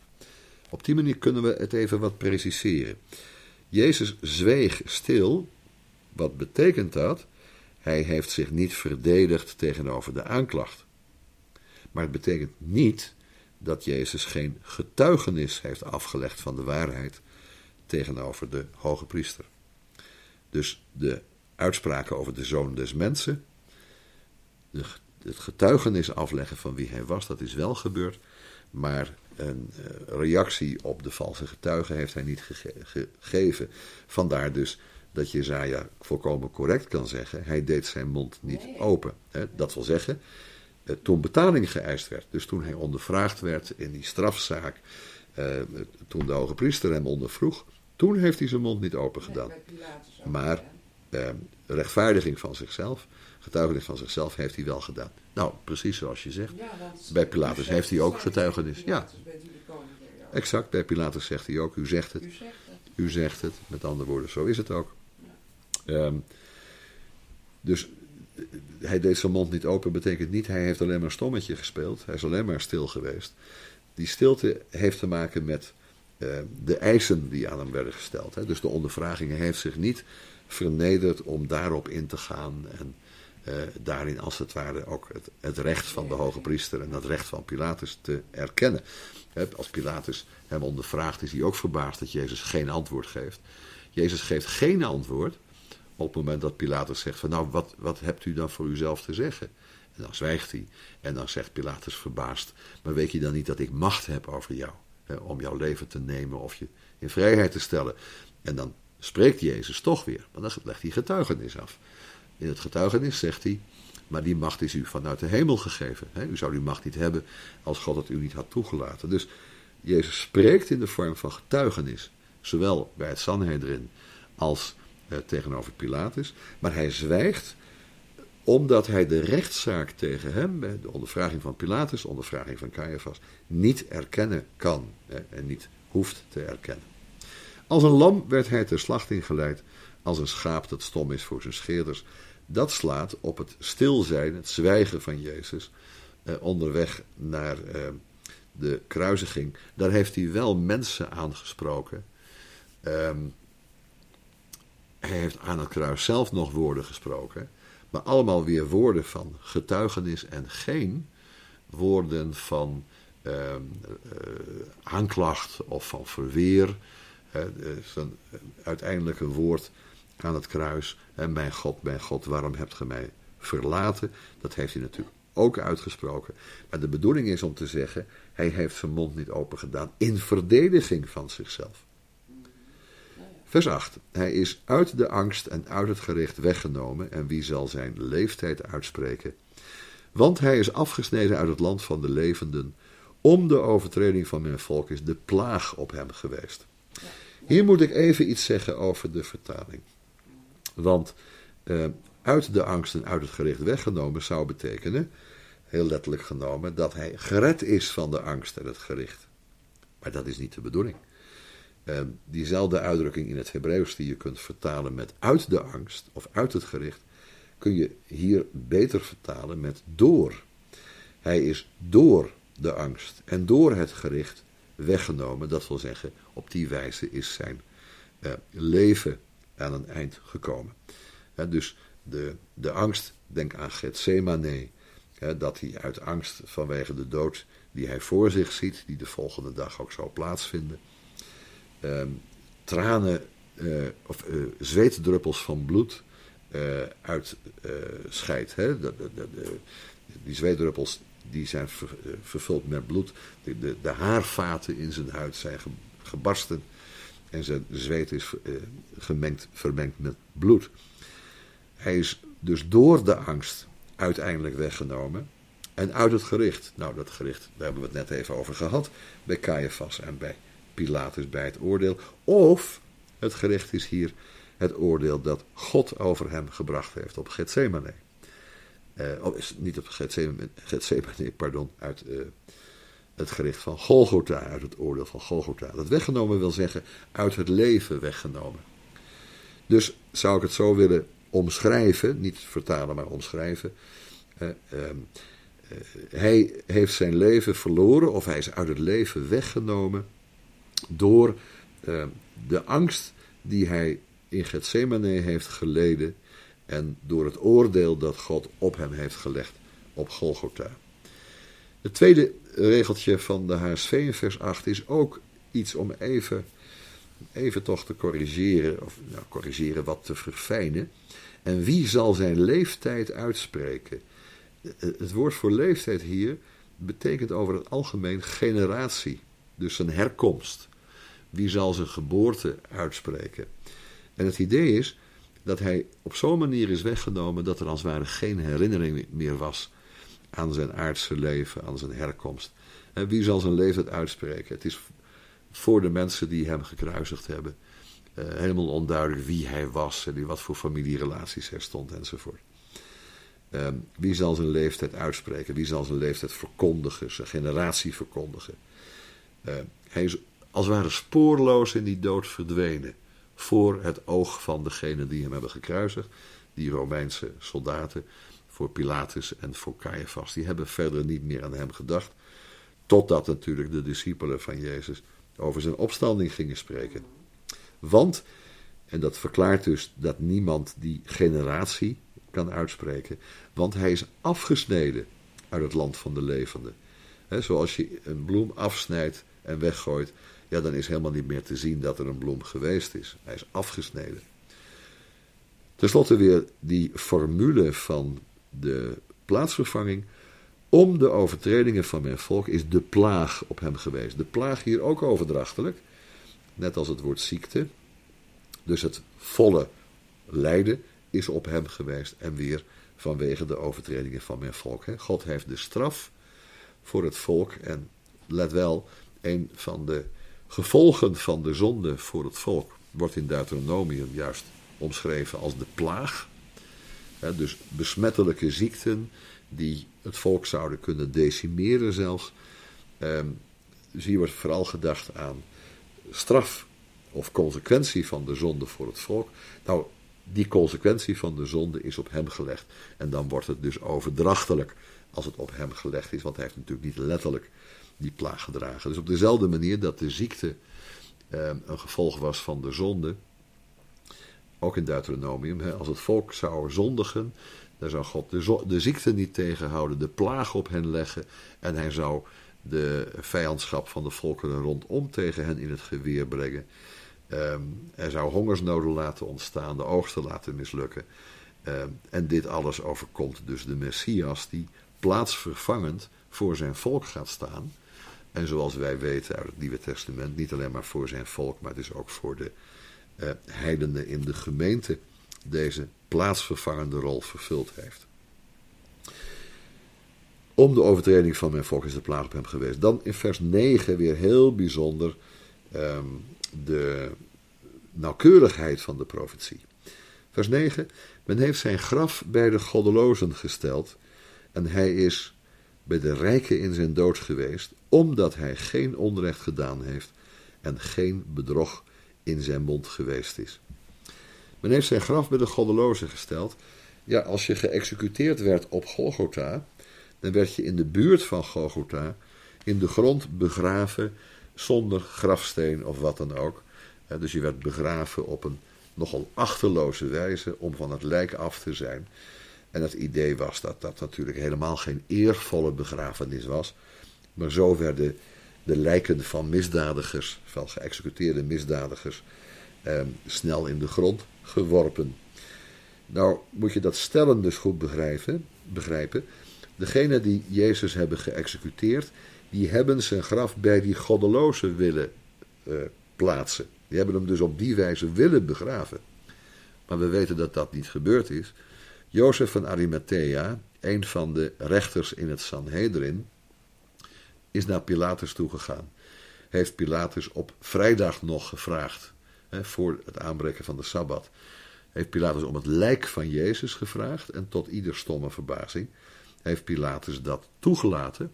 [0.70, 2.96] Op die manier kunnen we het even wat preciseren.
[3.68, 5.48] Jezus zweeg stil.
[6.12, 7.26] Wat betekent dat?
[7.78, 10.86] Hij heeft zich niet verdedigd tegenover de aanklacht.
[11.92, 13.14] Maar het betekent niet
[13.58, 17.20] dat Jezus geen getuigenis heeft afgelegd van de waarheid
[17.86, 19.44] tegenover de hoge priester.
[20.50, 21.22] Dus de
[21.54, 23.44] uitspraken over de zoon des mensen,
[25.22, 28.18] het getuigenis afleggen van wie hij was, dat is wel gebeurd,
[28.70, 32.42] maar een eh, reactie op de valse getuigen heeft hij niet
[33.18, 33.70] gegeven.
[34.06, 34.78] Vandaar dus
[35.12, 39.12] dat Jezaja volkomen correct kan zeggen, hij deed zijn mond niet open.
[39.56, 40.20] Dat wil zeggen,
[40.84, 44.80] eh, toen betaling geëist werd, dus toen hij ondervraagd werd in die strafzaak,
[45.34, 45.60] eh,
[46.08, 47.64] toen de hoge priester hem ondervroeg,
[47.96, 49.50] toen heeft hij zijn mond niet open gedaan.
[50.24, 50.62] Maar
[51.08, 51.28] eh,
[51.66, 53.06] rechtvaardiging van zichzelf,
[53.38, 55.10] getuigenis van zichzelf, heeft hij wel gedaan.
[55.32, 56.52] Nou, precies zoals je zegt.
[57.12, 58.82] bij Pilatus heeft hij ook getuigenis.
[58.86, 59.08] Ja.
[60.32, 62.24] Exact, bij Pilatus zegt hij ook, u zegt het.
[62.94, 64.96] U zegt het, met andere woorden, zo is het ook.
[65.88, 66.14] Ehm,
[67.60, 67.88] dus
[68.34, 68.44] eh,
[68.78, 72.02] hij deed zijn mond niet open, betekent niet hij heeft alleen maar stommetje gespeeld.
[72.06, 73.34] Hij is alleen maar stil geweest.
[73.94, 75.72] Die stilte heeft te maken met
[76.18, 78.34] uh, de eisen die aan hem werden gesteld.
[78.34, 78.44] Hè.
[78.44, 80.04] Dus de ondervraging heeft zich niet
[80.46, 82.94] vernederd om daarop in te gaan en
[83.48, 85.08] uh, daarin als het ware ook
[85.40, 88.80] het, recht van de hoge priester en het recht van Pilatus te erkennen.
[89.56, 93.40] Als Pilatus hem ondervraagt, is hij ook verbaasd dat Jezus geen antwoord geeft.
[93.90, 95.38] Jezus geeft geen antwoord
[95.98, 99.02] op het moment dat Pilatus zegt van nou, wat, wat hebt u dan voor uzelf
[99.02, 99.50] te zeggen?
[99.96, 100.66] En dan zwijgt hij
[101.00, 104.54] en dan zegt Pilatus verbaasd, maar weet je dan niet dat ik macht heb over
[104.54, 104.72] jou?
[105.04, 106.66] Hè, om jouw leven te nemen of je
[106.98, 107.94] in vrijheid te stellen.
[108.42, 111.78] En dan spreekt Jezus toch weer, maar dan legt hij getuigenis af.
[112.36, 113.60] In het getuigenis zegt hij,
[114.08, 116.08] maar die macht is u vanuit de hemel gegeven.
[116.30, 117.24] U zou die macht niet hebben
[117.62, 119.08] als God het u niet had toegelaten.
[119.08, 119.28] Dus
[119.80, 123.90] Jezus spreekt in de vorm van getuigenis, zowel bij het Sanhedrin
[124.34, 124.74] als
[125.08, 127.56] eh, tegenover Pilatus, maar hij zwijgt
[128.44, 133.88] omdat hij de rechtszaak tegen hem, de ondervraging van Pilatus, de ondervraging van Caiaphas, niet
[133.88, 134.92] erkennen kan
[135.30, 136.84] en niet hoeft te erkennen.
[137.66, 139.62] Als een lam werd hij ter slachting geleid,
[140.02, 142.04] als een schaap dat stom is voor zijn scheerders.
[142.46, 145.70] Dat slaat op het stil zijn, het zwijgen van Jezus,
[146.22, 147.88] eh, onderweg naar eh,
[148.52, 149.56] de kruisiging.
[149.74, 152.04] Daar heeft hij wel mensen aangesproken.
[152.80, 153.16] Ehm,
[154.98, 157.50] hij heeft aan het kruis zelf nog woorden gesproken,
[157.90, 161.08] maar allemaal weer woorden van getuigenis en geen
[161.70, 162.84] woorden van
[163.22, 163.62] ehm,
[164.02, 164.18] eh,
[164.82, 166.76] aanklacht of van verweer.
[167.28, 168.16] Het is een
[168.62, 169.70] uiteindelijke woord
[170.16, 170.98] aan het kruis.
[171.14, 174.12] En mijn God, mijn God, waarom hebt ge mij verlaten?
[174.40, 176.34] Dat heeft hij natuurlijk ook uitgesproken.
[176.70, 180.16] Maar de bedoeling is om te zeggen, hij heeft zijn mond niet open gedaan in
[180.16, 181.86] verdediging van zichzelf.
[183.48, 183.98] Vers 8.
[184.12, 188.66] Hij is uit de angst en uit het gericht weggenomen en wie zal zijn leeftijd
[188.66, 189.34] uitspreken?
[190.12, 192.74] Want hij is afgesneden uit het land van de levenden.
[193.20, 196.66] Om de overtreding van mijn volk is de plaag op hem geweest.
[197.46, 199.80] Hier moet ik even iets zeggen over de vertaling.
[200.74, 201.14] Want
[201.62, 201.84] eh,
[202.22, 205.10] uit de angst en uit het gericht weggenomen zou betekenen,
[205.64, 209.28] heel letterlijk genomen, dat hij gered is van de angst en het gericht.
[210.02, 210.96] Maar dat is niet de bedoeling.
[211.88, 216.28] Uh, diezelfde uitdrukking in het Hebreeuws die je kunt vertalen met uit de angst of
[216.32, 217.00] uit het gericht,
[217.58, 220.42] kun je hier beter vertalen met door.
[221.20, 222.30] Hij is door
[222.60, 225.48] de angst en door het gericht weggenomen.
[225.48, 227.60] Dat wil zeggen, op die wijze is zijn
[228.20, 229.20] uh, leven
[229.56, 230.74] aan een eind gekomen.
[231.48, 234.68] dus de, de angst, denk aan Gethsemane,
[235.38, 239.52] dat hij uit angst vanwege de dood die hij voor zich ziet, die de volgende
[239.52, 240.78] dag ook zal plaatsvinden,
[241.80, 242.08] ehm,
[242.64, 243.22] tranen
[243.54, 246.02] uh, of uh, zweetdruppels van bloed
[246.50, 248.54] uh, uitscheidt.
[250.24, 251.00] die zweetdruppels
[251.30, 251.88] die zijn ver,
[252.22, 253.12] vervuld met bloed.
[253.82, 255.68] De, haarvaten in zijn huid zijn ge,
[256.02, 256.62] gebarsten
[257.30, 258.34] en zijn zweet is
[258.98, 260.70] gemengd, vermengd met bloed.
[261.76, 263.66] Hij is dus door de angst
[263.96, 265.28] uiteindelijk weggenomen.
[265.74, 268.90] En uit het gericht, nou dat gericht, daar hebben we het net even over gehad,
[269.24, 270.36] bij Caiaphas en bij
[270.84, 271.96] Pilatus bij het oordeel.
[272.24, 272.80] Of
[273.18, 274.12] het gericht is hier
[274.56, 277.94] het oordeel dat God over hem gebracht heeft op Gethsemane.
[278.94, 282.20] Uh, oh, is niet op Gethsemane, Gethsemane pardon, uit uh,
[283.14, 285.70] het gericht van Golgotha, uit het oordeel van Golgotha.
[285.74, 288.60] Dat weggenomen wil zeggen uit het leven weggenomen.
[289.66, 293.72] Dus zou ik het zo willen omschrijven, niet vertalen, maar omschrijven.
[294.38, 294.48] Uh,
[296.08, 300.06] hij heeft zijn leven verloren, of hij is uit het leven weggenomen
[300.88, 301.34] door
[302.48, 303.12] de angst
[303.42, 306.14] die hij in Gethsemane heeft geleden
[306.66, 309.52] en door het oordeel dat God op hem heeft gelegd
[309.94, 310.76] op Golgotha.
[311.80, 315.20] Het tweede regeltje van de HSV in vers 8 is ook
[315.50, 316.44] iets om even,
[317.32, 320.90] even toch te corrigeren, of nou, corrigeren wat te verfijnen.
[321.42, 324.00] En wie zal zijn leeftijd uitspreken?
[324.78, 326.36] Het woord voor leeftijd hier
[326.76, 329.20] betekent over het algemeen generatie,
[329.58, 330.68] dus zijn herkomst.
[331.30, 333.46] Wie zal zijn geboorte uitspreken?
[334.14, 334.98] En het idee is
[335.42, 339.36] dat hij op zo'n manier is weggenomen dat er als het ware geen herinnering meer
[339.36, 339.70] was
[340.30, 342.52] aan zijn aardse leven, aan zijn herkomst.
[342.92, 344.54] En wie zal zijn leeftijd uitspreken?
[344.54, 344.78] Het is
[345.50, 347.56] voor de mensen die hem gekruisigd hebben
[348.18, 352.40] uh, helemaal onduidelijk wie hij was en wat voor familierelaties hij stond enzovoort.
[353.50, 355.54] Uh, wie zal zijn leeftijd uitspreken?
[355.54, 358.54] Wie zal zijn leeftijd verkondigen, zijn generatie verkondigen?
[359.48, 359.54] Uh,
[359.88, 360.16] hij is
[360.50, 362.94] als het ware spoorloos in die dood verdwenen.
[363.34, 366.08] Voor het oog van degene die hem hebben gekruisigd.
[366.54, 368.04] Die Romeinse soldaten.
[368.46, 370.32] Voor Pilatus en voor Caiaphas.
[370.32, 372.10] Die hebben verder niet meer aan hem gedacht.
[372.86, 375.02] Totdat natuurlijk de discipelen van Jezus
[375.36, 377.04] over zijn opstanding gingen spreken.
[377.78, 378.22] Want,
[378.86, 381.96] en dat verklaart dus dat niemand die generatie
[382.30, 383.18] kan uitspreken.
[383.52, 385.06] Want hij is afgesneden
[385.48, 386.74] uit het land van de levenden.
[387.28, 390.12] zoals je een bloem afsnijdt en weggooit,
[390.48, 393.16] ja, dan is helemaal niet meer te zien dat er een bloem geweest is.
[393.24, 394.20] Hij is afgesneden.
[395.76, 398.18] Ten slotte weer die formule van
[398.50, 400.04] de plaatsvervanging.
[400.68, 404.18] Om de overtredingen van mijn volk is de plaag op hem geweest.
[404.18, 405.78] De plaag hier ook overdrachtelijk,
[406.54, 407.66] net als het woord ziekte.
[408.62, 409.68] Dus het volle
[410.24, 412.64] lijden is op hem geweest en weer
[412.96, 414.84] vanwege de overtredingen van mijn volk.
[414.96, 416.10] God heeft de straf
[416.82, 417.88] voor het volk en
[418.26, 418.88] let wel,
[419.20, 420.04] een van de
[420.48, 424.44] gevolgen van de zonde voor het volk wordt in Deuteronomium juist
[424.78, 426.28] omschreven als de plaag.
[427.36, 429.10] dus besmettelijke ziekten
[429.48, 432.32] die het volk zouden kunnen decimeren zelfs.
[432.98, 433.26] Ehm,
[433.90, 435.42] dus hier wordt vooral gedacht aan
[436.10, 436.66] straf
[437.10, 439.28] of consequentie van de zonde voor het volk.
[439.64, 439.84] Nou,
[440.24, 442.66] die consequentie van de zonde is op hem gelegd.
[442.96, 444.74] En dan wordt het dus overdrachtelijk
[445.10, 447.50] als het op hem gelegd is, want hij heeft natuurlijk niet letterlijk
[447.98, 448.90] die plaag gedragen.
[448.90, 450.56] Dus op dezelfde manier dat de ziekte
[451.28, 453.14] eh, een gevolg was van de zonde,
[454.58, 457.34] ook in Deuteronomium, als het volk zou zondigen,
[457.78, 461.24] dan zou God de, de ziekte niet tegenhouden, de plaag op hen leggen
[461.60, 462.22] en hij zou
[462.62, 466.66] de vijandschap van de volkeren rondom tegen hen in het geweer brengen.
[467.94, 471.04] Hij zou hongersnoden laten ontstaan, de oogsten laten mislukken.
[471.64, 474.68] Um, en dit alles overkomt dus de Messias, die
[474.98, 477.72] plaatsvervangend voor zijn volk gaat staan.
[478.32, 481.74] En zoals wij weten uit het Nieuwe Testament, niet alleen maar voor zijn volk, maar
[481.74, 482.50] dus ook voor de
[483.16, 484.98] uh, heidenen in de gemeente
[485.46, 488.06] deze plaatsvervangende rol vervuld heeft.
[490.54, 492.80] Om de overtreding van mijn volk is de plaag op hem geweest.
[492.80, 495.16] Dan in vers 9 weer heel bijzonder
[495.74, 496.24] um,
[496.64, 497.10] de
[497.92, 499.60] nauwkeurigheid van de profetie.
[500.30, 500.88] Vers 9.
[501.24, 503.96] Men heeft zijn graf bij de goddelozen gesteld
[504.52, 505.37] en hij is
[505.88, 510.10] bij de rijken in zijn dood geweest, omdat hij geen onrecht gedaan heeft
[510.60, 511.84] en geen bedrog
[512.22, 513.60] in zijn mond geweest is.
[514.60, 516.56] Men heeft zijn graf bij de goddelozen gesteld.
[517.04, 519.66] Ja, als je geëxecuteerd werd op Golgotha,
[520.20, 522.16] dan werd je in de buurt van Golgotha
[522.64, 524.14] in de grond begraven
[524.54, 526.62] zonder grafsteen of wat dan ook.
[527.20, 528.58] Dus je werd begraven op een
[528.94, 532.08] nogal achterloze wijze om van het lijk af te zijn.
[532.70, 536.74] En het idee was dat dat natuurlijk helemaal geen eervolle begrafenis was.
[537.34, 538.16] Maar zo werden
[538.62, 542.22] de lijken van misdadigers, van geëxecuteerde misdadigers,
[542.82, 545.14] eh, snel in de grond geworpen.
[546.06, 548.44] Nou moet je dat stellen dus goed begrijpen.
[548.72, 549.24] begrijpen.
[549.76, 552.10] Degene die Jezus hebben geëxecuteerd,
[552.50, 555.12] die hebben zijn graf bij die goddelozen willen
[555.62, 555.74] uh,
[556.16, 556.66] plaatsen.
[556.88, 558.98] Die hebben hem dus op die wijze willen begraven.
[559.88, 561.52] Maar we weten dat dat niet gebeurd is.
[562.08, 566.28] Jozef van Arimathea, een van de rechters in het Sanhedrin,
[567.50, 568.90] is naar Pilatus toegegaan.
[569.48, 572.12] Heeft Pilatus op vrijdag nog gevraagd,
[572.48, 574.30] hè, voor het aanbreken van de Sabbat,
[574.90, 578.88] heeft Pilatus om het lijk van Jezus gevraagd en tot ieder stomme verbazing
[579.42, 581.32] heeft Pilatus dat toegelaten.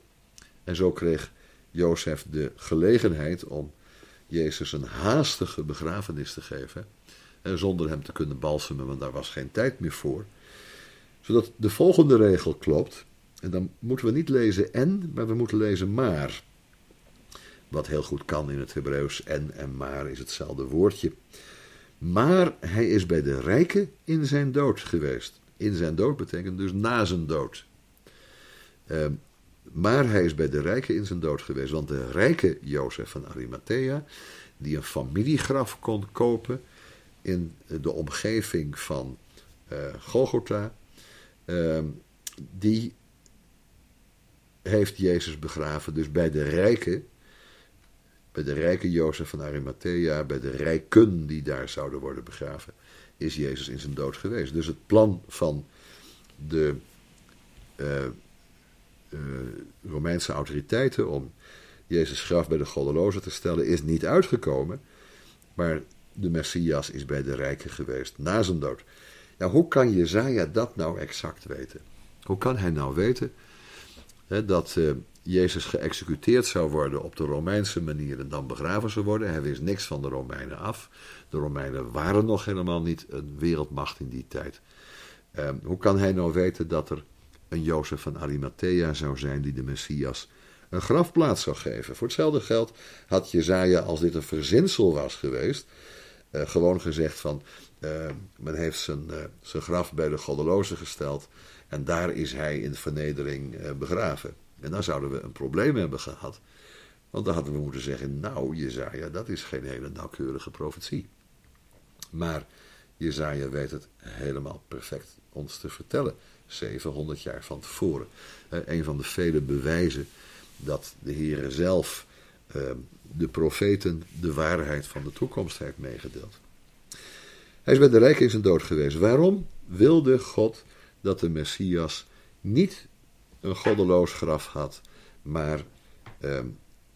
[0.64, 1.32] En zo kreeg
[1.70, 3.72] Jozef de gelegenheid om
[4.26, 6.86] Jezus een haastige begrafenis te geven.
[7.42, 10.24] En zonder hem te kunnen balsemen, want daar was geen tijd meer voor.
[11.24, 13.04] Zodat de volgende regel klopt.
[13.40, 16.42] En dan moeten we niet lezen en, maar we moeten lezen maar.
[17.68, 19.22] Wat heel goed kan in het Hebreeuws.
[19.22, 21.12] En en maar is hetzelfde woordje.
[21.98, 25.40] Maar hij is bij de rijken in zijn dood geweest.
[25.56, 27.64] In zijn dood betekent dus na zijn dood.
[28.86, 29.06] Uh,
[29.72, 31.72] maar hij is bij de rijken in zijn dood geweest.
[31.72, 34.04] Want de rijke Jozef van Arimathea,
[34.56, 36.60] die een familiegraf kon kopen
[37.22, 39.18] in de omgeving van
[39.72, 40.74] uh, Golgotha,
[42.58, 42.94] die
[44.62, 45.94] heeft Jezus begraven.
[45.94, 47.06] Dus bij de rijken,
[48.32, 52.72] bij de rijke Jozef van Arimathea, bij de rijken die daar zouden worden begraven,
[53.16, 54.52] is Jezus in zijn dood geweest.
[54.52, 55.66] Dus het plan van
[56.48, 56.74] de
[57.76, 58.04] uh,
[59.08, 59.20] uh,
[59.82, 61.32] Romeinse autoriteiten om
[61.86, 64.80] Jezus graf bij de goddelozen te stellen, is niet uitgekomen.
[65.54, 65.80] Maar
[66.12, 68.84] de Messias is bij de rijken geweest na zijn dood.
[69.38, 71.80] Hoe kan Jezaja dat nou exact weten?
[72.22, 73.32] Hoe kan hij nou weten
[74.26, 74.90] hè, dat uh,
[75.22, 79.30] Jezus geëxecuteerd zou worden op de Romeinse manier en dan begraven zou worden?
[79.30, 80.90] Hij wist niks van de Romeinen af.
[81.28, 84.60] De Romeinen waren nog helemaal niet een wereldmacht in die tijd.
[85.38, 87.04] Uh, hoe kan hij nou weten dat er
[87.48, 90.28] een Jozef van Arimathea zou zijn die de Messias
[90.68, 91.96] een grafplaats zou geven.
[91.96, 92.72] Voor hetzelfde geld
[93.06, 95.66] had Jezaja, als dit een verzinsel was geweest,
[96.34, 97.42] gewoon gezegd van,
[97.78, 97.90] uh,
[98.36, 101.28] men heeft zijn, uh, zijn graf bij de goddelozen gesteld
[101.68, 104.34] en daar is hij in vernedering begraven.
[104.60, 106.40] En dan zouden we een probleem hebben gehad,
[107.10, 111.08] want dan hadden we moeten zeggen, nou Jezaja, dat is geen hele nauwkeurige profetie.
[112.10, 112.46] Maar
[112.96, 116.14] Jezaja weet het helemaal perfect ons te vertellen.
[116.46, 118.06] 700 jaar van tevoren.
[118.48, 120.08] een van de vele bewijzen
[120.56, 122.06] dat de Heer zelf
[123.16, 126.40] de profeten de waarheid van de toekomst heeft meegedeeld.
[127.62, 128.98] Hij is bij de rijk in zijn dood geweest.
[128.98, 130.64] Waarom wilde God
[131.00, 132.06] dat de Messias
[132.40, 132.86] niet
[133.40, 134.80] een goddeloos graf had,
[135.22, 135.64] maar
[136.20, 136.46] ehm,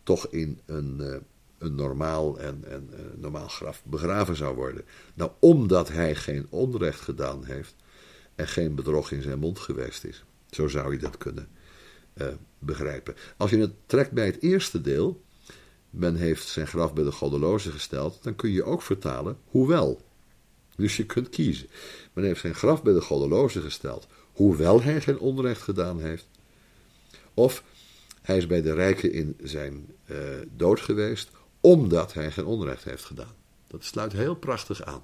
[0.02, 1.16] toch in een, uh,
[1.58, 4.84] een normaal en, en uh, normaal graf begraven zou worden?
[5.14, 7.74] Nou, omdat hij geen onrecht gedaan heeft,
[8.34, 10.24] en geen bedrog in zijn mond geweest is.
[10.50, 11.48] Zo zou je dat kunnen
[12.14, 12.26] uh,
[12.58, 13.14] begrijpen.
[13.36, 15.22] Als je het trekt bij het eerste deel,
[15.90, 20.06] men heeft zijn graf bij de goddeloze gesteld, dan kun je ook vertalen, hoewel.
[20.76, 21.68] Dus je kunt kiezen.
[22.12, 26.26] Men heeft zijn graf bij de goddeloze gesteld, hoewel hij geen onrecht gedaan heeft.
[27.34, 27.62] Of
[28.22, 30.16] hij is bij de rijken in zijn uh,
[30.56, 31.30] dood geweest,
[31.60, 33.34] omdat hij geen onrecht heeft gedaan.
[33.66, 35.02] Dat sluit heel prachtig aan.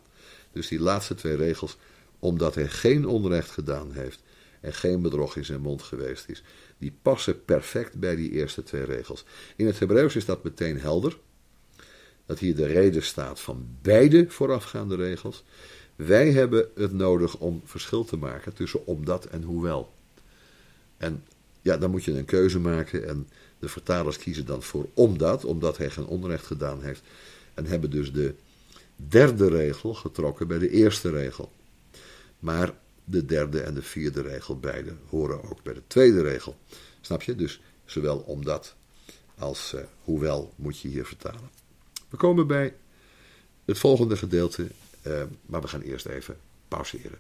[0.52, 1.76] Dus die laatste twee regels
[2.18, 4.22] omdat hij geen onrecht gedaan heeft
[4.64, 6.42] en geen bedrog in zijn mond geweest is.
[6.78, 9.24] Die passen perfect bij die eerste twee regels.
[9.56, 11.18] In het Hebreeuws is dat meteen helder.
[12.26, 15.44] Dat hier de reden staat van beide voorafgaande regels.
[15.96, 19.92] Wij hebben het nodig om verschil te maken tussen omdat en hoewel.
[20.96, 21.24] En
[21.60, 25.76] ja, dan moet je een keuze maken en de vertalers kiezen dan voor omdat, omdat
[25.76, 27.02] hij geen onrecht gedaan heeft.
[27.54, 28.34] En hebben dus de
[28.96, 31.52] derde regel getrokken bij de eerste regel.
[32.38, 32.74] Maar
[33.04, 36.56] de derde en de vierde regel beide horen ook bij de tweede regel.
[37.00, 37.34] Snap je?
[37.34, 38.74] Dus zowel omdat
[39.38, 41.50] als uh, hoewel moet je hier vertalen.
[42.08, 42.74] We komen bij
[43.64, 44.66] het volgende gedeelte,
[45.06, 46.36] uh, maar we gaan eerst even
[46.68, 47.18] pauzeren.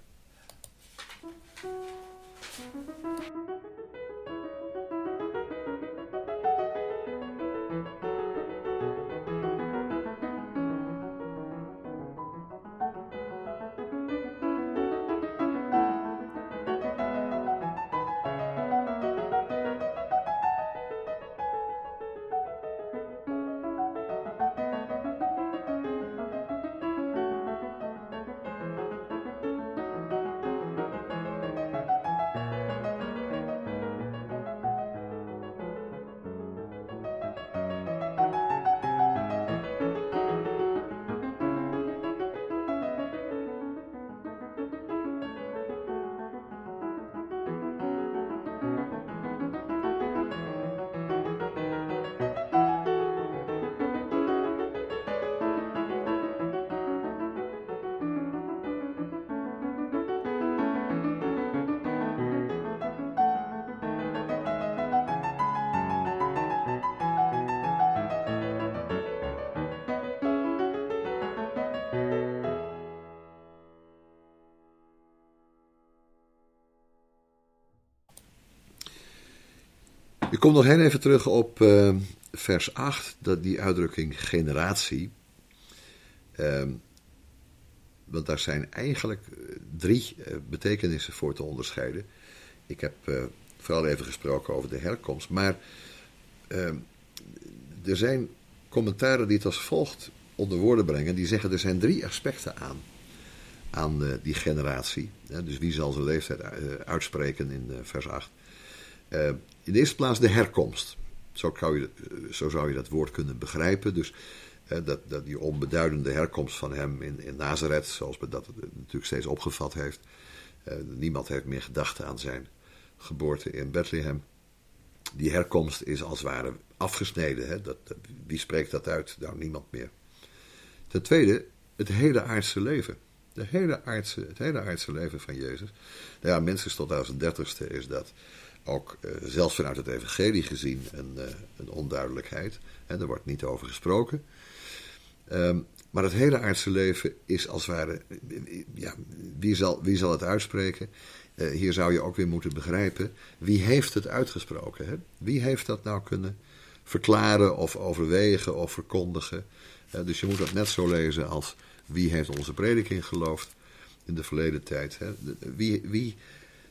[80.44, 81.94] Kom nog heel even terug op uh,
[82.32, 85.10] vers 8, dat die uitdrukking generatie.
[86.36, 86.62] Uh,
[88.04, 89.20] want daar zijn eigenlijk
[89.76, 92.06] drie uh, betekenissen voor te onderscheiden.
[92.66, 92.94] Ik heb
[93.58, 95.58] vooral even gesproken over de herkomst, maar
[96.46, 96.76] ehm,
[97.84, 98.28] er zijn
[98.68, 101.14] commentaren die het als volgt onder woorden brengen.
[101.14, 102.76] Die zeggen er zijn drie aspecten aan,
[103.70, 105.10] aan die generatie.
[105.44, 106.40] dus wie zal zijn leeftijd
[106.84, 108.30] uitspreken in vers 8.
[109.08, 109.26] Uh,
[109.62, 110.96] in de eerste plaats de herkomst.
[111.32, 113.94] Zo zou je, eh, zo zou je dat woord kunnen begrijpen.
[113.94, 114.14] Dus
[114.84, 119.26] dat, dat die onbeduidende herkomst van hem in, in Nazareth, zoals men dat natuurlijk steeds
[119.26, 120.00] opgevat heeft.
[120.84, 122.46] niemand heeft meer gedacht aan zijn
[122.96, 124.22] geboorte in Bethlehem.
[125.14, 127.48] Die herkomst is als het ware afgesneden.
[127.48, 127.60] Hè?
[127.60, 127.76] Dat,
[128.26, 129.16] wie spreekt dat uit?
[129.20, 129.90] Nou, niemand meer.
[130.86, 131.44] Ten tweede,
[131.76, 132.96] het hele aardse leven.
[133.32, 135.72] De hele aardse, het hele aardse leven van Jezus.
[136.20, 138.12] Nou ja, minstens tot aan zijn dertigste is dat
[138.64, 141.24] ook uh, zelfs vanuit het evangelie gezien een, uh,
[141.56, 142.58] een onduidelijkheid.
[142.86, 144.24] En er wordt niet over gesproken.
[145.32, 148.02] Um, maar het hele aardse leven is als het ware.
[148.74, 148.94] Ja,
[149.38, 150.88] wie, zal, wie zal het uitspreken?
[151.34, 153.12] Hier zou je ook weer moeten begrijpen.
[153.38, 154.86] Wie heeft het uitgesproken?
[154.86, 154.94] Hè?
[155.18, 156.38] Wie heeft dat nou kunnen
[156.82, 159.46] verklaren of overwegen of verkondigen?
[160.04, 161.56] dus je moet dat net zo lezen als
[161.86, 163.54] wie heeft onze prediking geloofd
[164.04, 164.98] in de verleden tijd.
[164.98, 165.14] Hè?
[165.56, 166.16] Wie, wie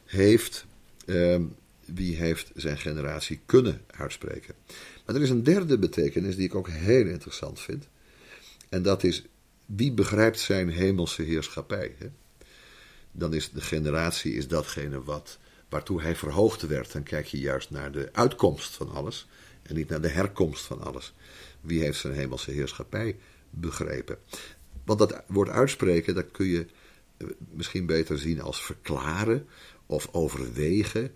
[0.05, 0.65] heeft.
[1.05, 1.55] Um,
[1.85, 4.55] wie heeft zijn generatie kunnen uitspreken.
[5.05, 7.87] Maar er is een derde betekenis die ik ook heel interessant vind.
[8.69, 9.25] En dat is
[9.65, 11.95] wie begrijpt zijn hemelse heerschappij.
[11.97, 12.07] Hè?
[13.11, 16.91] Dan is de generatie is datgene wat, waartoe hij verhoogd werd.
[16.91, 19.27] Dan kijk je juist naar de uitkomst van alles
[19.61, 21.13] en niet naar de herkomst van alles.
[21.61, 23.17] Wie heeft zijn hemelse heerschappij
[23.49, 24.17] begrepen?
[24.85, 26.65] Want dat woord uitspreken, dat kun je
[27.17, 29.47] eh, misschien beter zien als verklaren
[29.85, 31.11] of overwegen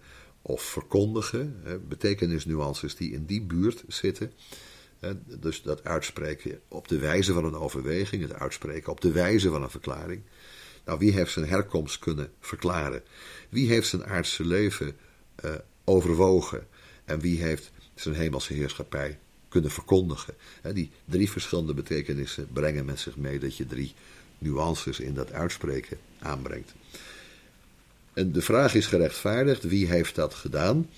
[0.47, 4.31] of verkondigen, betekenisnuances die in die buurt zitten.
[5.39, 9.63] Dus dat uitspreken op de wijze van een overweging, het uitspreken op de wijze van
[9.63, 10.21] een verklaring.
[10.85, 13.03] Nou, wie heeft zijn herkomst kunnen verklaren?
[13.49, 14.95] Wie heeft zijn aardse leven
[15.45, 15.51] uh,
[15.83, 16.67] overwogen?
[17.05, 19.19] En wie heeft zijn hemelse heerschappij
[19.49, 20.33] kunnen verkondigen?
[20.73, 23.93] die drie verschillende betekenissen brengen met zich mee dat je drie
[24.37, 26.73] nuances in dat uitspreken aanbrengt.
[28.17, 30.89] En de vraag is gerechtvaardigd, wie heeft dat gedaan?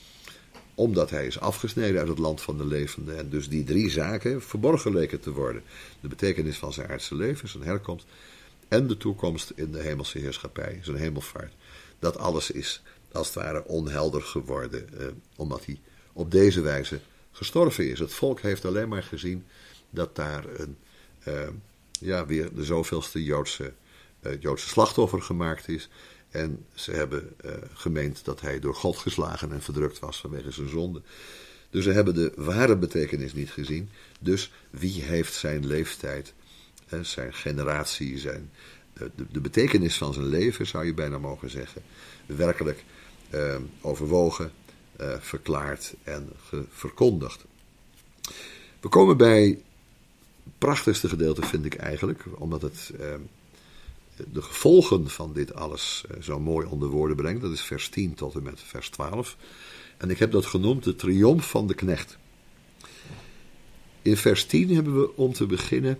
[0.75, 3.17] Omdat hij is afgesneden uit het land van de levenden.
[3.17, 5.63] En dus die drie zaken verborgen leken te worden.
[6.01, 8.05] De betekenis van zijn aardse leven, zijn herkomst.
[8.67, 11.53] En de toekomst in de hemelse heerschappij, zijn hemelvaart.
[11.99, 14.99] Dat alles is als het ware onhelder geworden.
[14.99, 15.05] Eh,
[15.35, 15.79] omdat hij
[16.13, 16.99] op deze wijze
[17.31, 17.99] gestorven is.
[17.99, 19.45] Het volk heeft alleen maar gezien
[19.89, 20.77] dat daar een,
[21.19, 21.47] eh,
[21.99, 23.73] ja, weer de zoveelste Joodse,
[24.21, 25.89] uh, Joodse slachtoffer gemaakt is.
[26.31, 30.69] En ze hebben uh, gemeend dat hij door God geslagen en verdrukt was vanwege zijn
[30.69, 31.01] zonde.
[31.69, 33.89] Dus ze hebben de ware betekenis niet gezien.
[34.19, 36.33] Dus wie heeft zijn leeftijd,
[37.01, 38.51] zijn generatie, zijn,
[38.93, 41.81] uh, de, de, betekenis van zijn leven, zou je bijna mogen zeggen,
[42.25, 42.83] werkelijk
[43.81, 44.51] overwogen,
[45.19, 46.29] verklaard en
[46.69, 47.45] verkondigd.
[48.79, 49.43] We komen bij
[50.43, 52.91] het prachtigste gedeelte, vind ik eigenlijk, omdat het
[54.31, 57.41] de gevolgen van dit alles eh, zo mooi onder woorden brengt.
[57.41, 59.37] Dat is vers 10 tot en met vers 12.
[59.97, 62.17] En ik heb dat genoemd de triomf van de knecht.
[64.01, 65.99] In vers 10 hebben we om te beginnen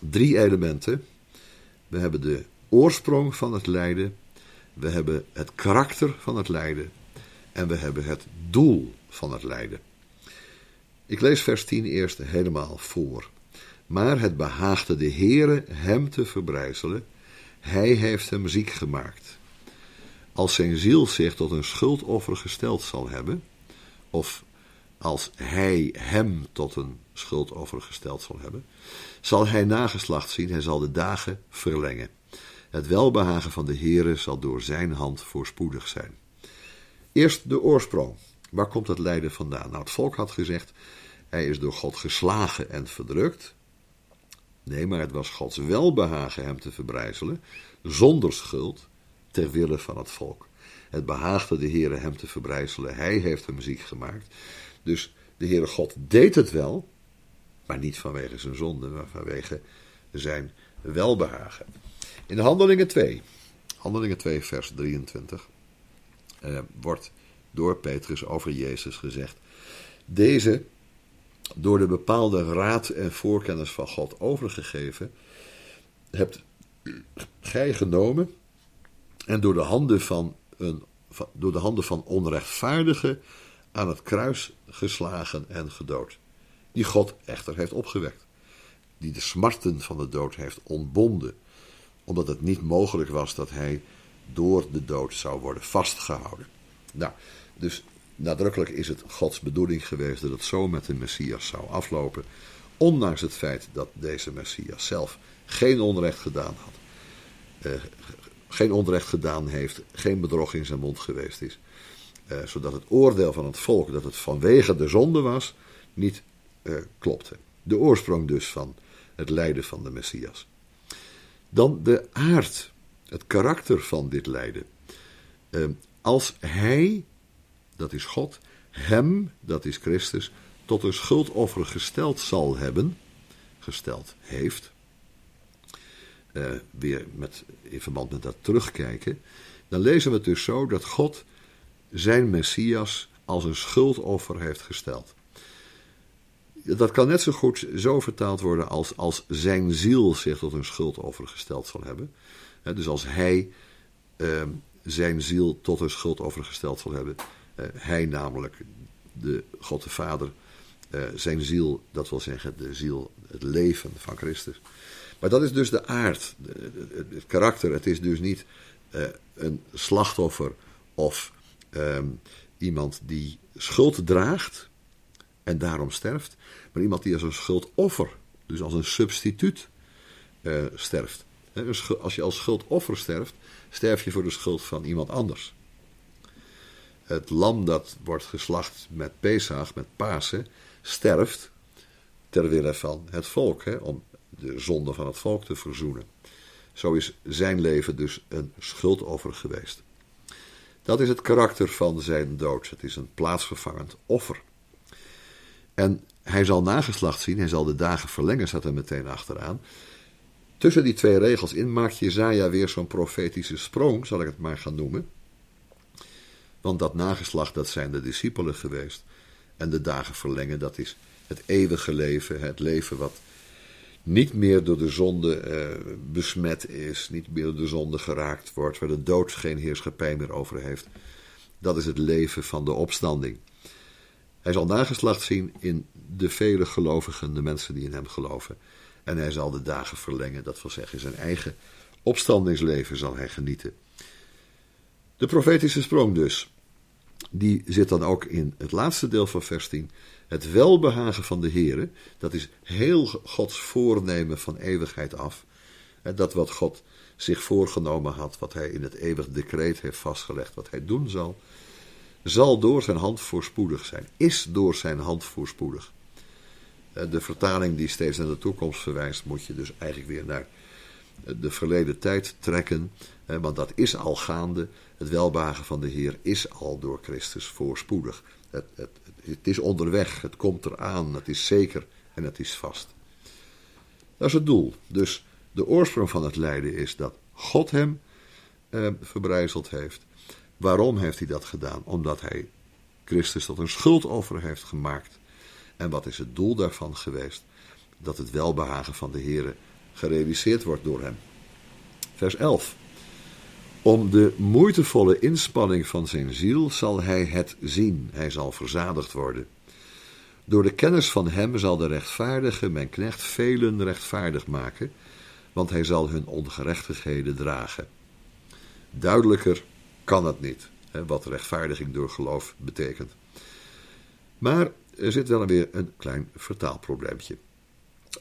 [0.00, 1.04] drie elementen.
[1.88, 4.16] We hebben de oorsprong van het lijden,
[4.74, 6.90] we hebben het karakter van het lijden
[7.52, 9.80] en we hebben het doel van het lijden.
[11.06, 13.30] Ik lees vers 10 eerst helemaal voor.
[13.86, 17.04] Maar het behaagde de Heere hem te verbrijzelen
[17.66, 19.38] hij heeft hem ziek gemaakt.
[20.32, 23.42] Als zijn ziel zich tot een schuldoffer gesteld zal hebben,
[24.10, 24.44] of
[24.98, 28.64] als hij hem tot een schuldoffer gesteld zal hebben,
[29.20, 32.08] zal hij nageslacht zien, hij zal de dagen verlengen.
[32.70, 36.16] Het welbehagen van de Heere zal door zijn hand voorspoedig zijn.
[37.12, 38.14] Eerst de oorsprong.
[38.50, 39.70] Waar komt het lijden vandaan?
[39.70, 40.72] Nou, het volk had gezegd,
[41.28, 43.54] hij is door God geslagen en verdrukt.
[44.68, 47.42] Nee, maar het was Gods welbehagen hem te verbrijzelen,
[47.82, 48.88] zonder schuld,
[49.30, 50.48] ter wille van het volk.
[50.90, 54.34] Het behaagde de Heere hem te verbrijzelen, hij heeft hem ziek gemaakt.
[54.82, 56.88] Dus de Heere God deed het wel,
[57.66, 59.60] maar niet vanwege zijn zonde, maar vanwege
[60.10, 61.66] zijn welbehagen.
[62.26, 63.22] In Handelingen 2,
[63.76, 65.48] Handelingen 2, vers 23,
[66.40, 67.12] eh, wordt
[67.50, 69.36] door Petrus over Jezus gezegd:
[70.04, 70.64] Deze
[71.54, 75.12] door de bepaalde raad en voorkennis van God overgegeven,
[76.10, 76.42] hebt
[77.40, 78.34] gij genomen
[79.26, 80.82] en door de handen van, een,
[81.32, 83.20] door de handen van onrechtvaardigen
[83.72, 86.18] aan het kruis geslagen en gedood.
[86.72, 88.26] Die God echter heeft opgewekt.
[88.98, 91.34] Die de smarten van de dood heeft ontbonden.
[92.04, 93.82] Omdat het niet mogelijk was dat hij
[94.32, 96.46] door de dood zou worden vastgehouden.
[96.92, 97.12] Nou,
[97.54, 97.84] dus
[98.16, 102.24] nadrukkelijk is het Gods bedoeling geweest dat het zo met de Messias zou aflopen.
[102.76, 106.72] Ondanks het feit dat deze Messias zelf geen onrecht gedaan had.
[107.58, 107.80] Eh,
[108.48, 111.58] geen onrecht gedaan heeft, geen bedrog in zijn mond geweest is.
[112.26, 115.54] Eh, zodat het oordeel van het volk dat het vanwege de zonde was,
[115.94, 116.22] niet
[116.62, 117.36] uh, klopte.
[117.62, 118.74] De oorsprong dus van
[119.14, 120.46] het lijden van de Messias.
[121.48, 122.72] Dan de aard,
[123.08, 124.64] het karakter van dit lijden.
[126.00, 127.04] als hij,
[127.76, 128.38] dat is God,
[128.70, 130.32] hem, dat is Christus,
[130.64, 132.98] tot een schuldoffer gesteld zal hebben,
[133.58, 134.72] gesteld heeft,
[136.32, 139.20] uh, weer met, in verband met dat terugkijken,
[139.68, 141.24] dan lezen we het dus zo dat God
[141.90, 145.14] zijn Messias als een schuldoffer heeft gesteld.
[146.52, 150.64] Dat kan net zo goed zo vertaald worden als, als zijn ziel zich tot een
[150.64, 152.12] schuldoffer gesteld zal hebben.
[152.62, 153.50] dus als hij
[154.16, 154.42] uh,
[154.82, 157.16] zijn ziel tot een schuldoffer gesteld zal hebben,
[157.74, 158.56] hij namelijk,
[159.12, 160.32] de God de Vader,
[160.90, 164.60] uh, zijn ziel, dat wil zeggen de ziel, het leven van Christus.
[165.18, 166.34] Maar dat is dus de aard,
[167.10, 167.72] het karakter.
[167.72, 168.44] Het is dus niet
[168.90, 169.04] uh,
[169.34, 170.52] een slachtoffer
[170.94, 171.32] of
[171.70, 172.20] um,
[172.58, 174.68] iemand die schuld draagt
[175.42, 176.36] en daarom sterft,
[176.72, 179.68] maar iemand die als een schuldoffer, dus als een substituut,
[180.74, 181.24] sterft.
[182.00, 183.34] Als je als schuldoffer sterft,
[183.70, 185.54] sterf je voor de schuld van iemand anders.
[187.06, 190.46] Het lam dat wordt geslacht met Pesach, met Pasen,
[190.82, 191.50] sterft
[192.28, 196.02] ter wille van het volk, hè, om de zonde van het volk te verzoenen.
[196.72, 199.82] Zo is zijn leven dus een schuldoffer geweest.
[200.82, 202.70] Dat is het karakter van zijn dood.
[202.70, 204.42] Het is een plaatsvervangend offer.
[205.74, 209.60] En hij zal nageslacht zien, hij zal de dagen verlengen, staat er meteen achteraan.
[210.58, 214.58] Tussen die twee regels in maakt Jezaja weer zo'n profetische sprong, zal ik het maar
[214.58, 215.08] gaan noemen.
[216.66, 219.04] Want dat nageslacht, dat zijn de discipelen geweest.
[219.56, 220.96] En de dagen verlengen, dat is
[221.26, 223.20] het eeuwige leven, het leven wat
[224.02, 228.78] niet meer door de zonde uh, besmet is, niet meer door de zonde geraakt wordt,
[228.78, 230.86] waar de dood geen heerschappij meer over heeft.
[231.58, 233.38] Dat is het leven van de opstanding.
[234.40, 235.86] Hij zal nageslacht zien in
[236.16, 238.56] de vele gelovigen, de mensen die in hem geloven.
[239.04, 241.54] En hij zal de dagen verlengen, dat wil zeggen, zijn eigen
[242.02, 243.74] opstandingsleven zal hij genieten.
[245.16, 246.50] De profetische sprong dus,
[247.30, 249.90] die zit dan ook in het laatste deel van vers 10.
[250.26, 255.44] Het welbehagen van de Heere, dat is heel Gods voornemen van eeuwigheid af.
[256.14, 256.82] Dat wat God
[257.16, 261.36] zich voorgenomen had, wat hij in het eeuwig decreet heeft vastgelegd, wat hij doen zal,
[262.22, 264.08] zal door zijn hand voorspoedig zijn.
[264.16, 265.92] Is door zijn hand voorspoedig.
[266.92, 270.46] De vertaling die steeds naar de toekomst verwijst, moet je dus eigenlijk weer naar
[271.40, 272.90] de verleden tijd trekken.
[273.26, 274.68] Want dat is al gaande.
[274.96, 278.22] Het welbehagen van de Heer is al door Christus voorspoedig.
[278.50, 278.90] Het, het,
[279.22, 282.94] het is onderweg, het komt eraan, het is zeker en het is vast.
[284.16, 284.74] Dat is het doel.
[284.86, 288.00] Dus de oorsprong van het lijden is dat God hem
[288.68, 290.00] eh, verbrijzeld heeft.
[290.56, 291.82] Waarom heeft hij dat gedaan?
[291.84, 292.48] Omdat hij
[293.04, 295.18] Christus tot een schuldoffer heeft gemaakt.
[295.76, 297.44] En wat is het doel daarvan geweest?
[297.98, 299.56] Dat het welbehagen van de Heer
[299.92, 301.16] gerealiseerd wordt door hem.
[302.14, 302.76] Vers 11.
[303.86, 309.46] Om de moeitevolle inspanning van zijn ziel zal hij het zien, hij zal verzadigd worden.
[310.44, 314.92] Door de kennis van hem zal de rechtvaardige mijn knecht velen rechtvaardig maken,
[315.52, 317.88] want hij zal hun ongerechtigheden dragen.
[318.90, 319.64] Duidelijker
[320.04, 320.68] kan het niet,
[321.06, 323.12] wat rechtvaardiging door geloof betekent.
[324.38, 327.36] Maar er zit wel weer een klein vertaalprobleempje.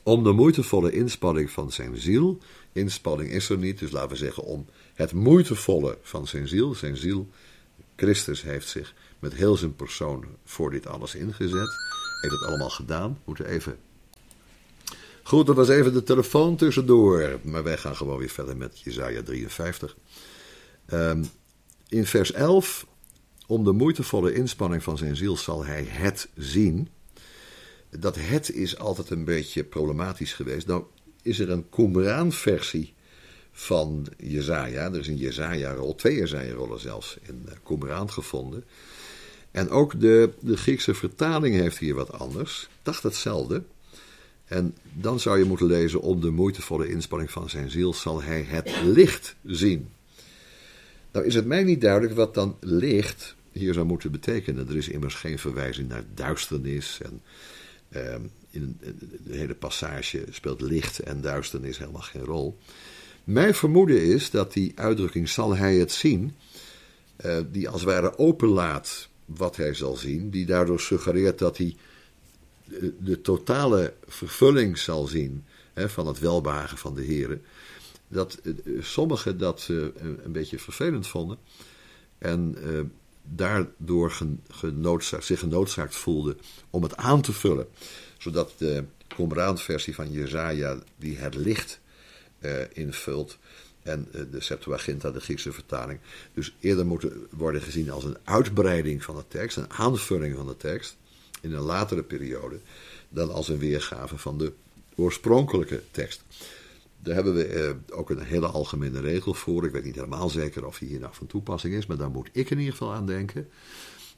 [0.04, 2.38] Om de moeitevolle inspanning van zijn ziel,
[2.72, 4.66] inspanning is er niet, dus laten we zeggen om
[4.96, 7.30] het moeitevolle van zijn ziel, zijn ziel,
[7.96, 11.70] Christus heeft zich met heel zijn persoon voor dit alles ingezet,
[12.22, 13.78] heeft het allemaal gedaan, moeten even...
[15.24, 19.24] Goed, dat was even de telefoon tussendoor, maar wij gaan gewoon weer verder met Jezaja
[19.24, 19.96] 53.
[20.94, 21.26] Um,
[21.88, 22.86] in vers 11,
[23.48, 26.90] om de moeitevolle inspanning van zijn ziel zal hij het zien
[27.90, 30.68] dat het is altijd een beetje problematisch geweest.
[30.68, 30.84] Nou
[31.22, 32.94] is er een Qumran-versie
[33.58, 34.86] van Jezaja.
[34.86, 38.64] Er is een Jezaja-rol, twee Jezaja-rollen zelfs in uh, Qumran gevonden.
[39.52, 42.70] En ook de, de Griekse vertaling heeft hier wat anders.
[42.84, 43.64] Dacht hetzelfde.
[44.46, 48.42] En dan zou je moeten lezen: om de moeitevolle inspanning van zijn ziel zal hij
[48.42, 49.90] het licht zien.
[51.12, 54.70] Nou is het mij niet duidelijk wat dan licht hier zou moeten betekenen.
[54.70, 57.00] Er is immers geen verwijzing naar duisternis.
[57.02, 57.22] En
[57.90, 58.78] ehm, in
[59.24, 62.58] de hele passage speelt licht en duisternis helemaal geen rol.
[63.26, 66.36] Mijn vermoeden is dat die uitdrukking zal hij het zien,
[67.26, 71.76] uh, die als het ware openlaat wat hij zal zien, die daardoor suggereert dat hij
[72.64, 75.44] de, de totale vervulling zal zien
[75.76, 77.40] van het welbehagen van de Heer.
[78.08, 81.38] Dat uh, sommigen dat een beetje vervelend vonden
[82.18, 82.56] en
[83.24, 84.12] daardoor
[84.50, 86.38] genoodzaakt, zich genoodzaakt voelden
[86.70, 87.68] om het aan te vullen,
[88.18, 91.80] zodat de Qumran-versie van Jezaja, die het licht
[92.74, 93.38] invult,
[93.84, 96.00] en de Septuaginta, de Griekse vertaling,
[96.34, 100.58] dus eerder moeten worden gezien als een uitbreiding van de tekst, een aanvulling van de
[100.58, 100.98] tekst
[101.42, 102.60] in een latere periode,
[103.10, 104.54] dan als een weergave van de
[104.96, 106.24] oorspronkelijke tekst.
[107.00, 109.66] Daar hebben we eh, ook een hele algemene regel voor.
[109.66, 112.30] Ik weet niet helemaal zeker of die hier nou van toepassing is, maar daar moet
[112.32, 113.50] ik in ieder geval aan denken.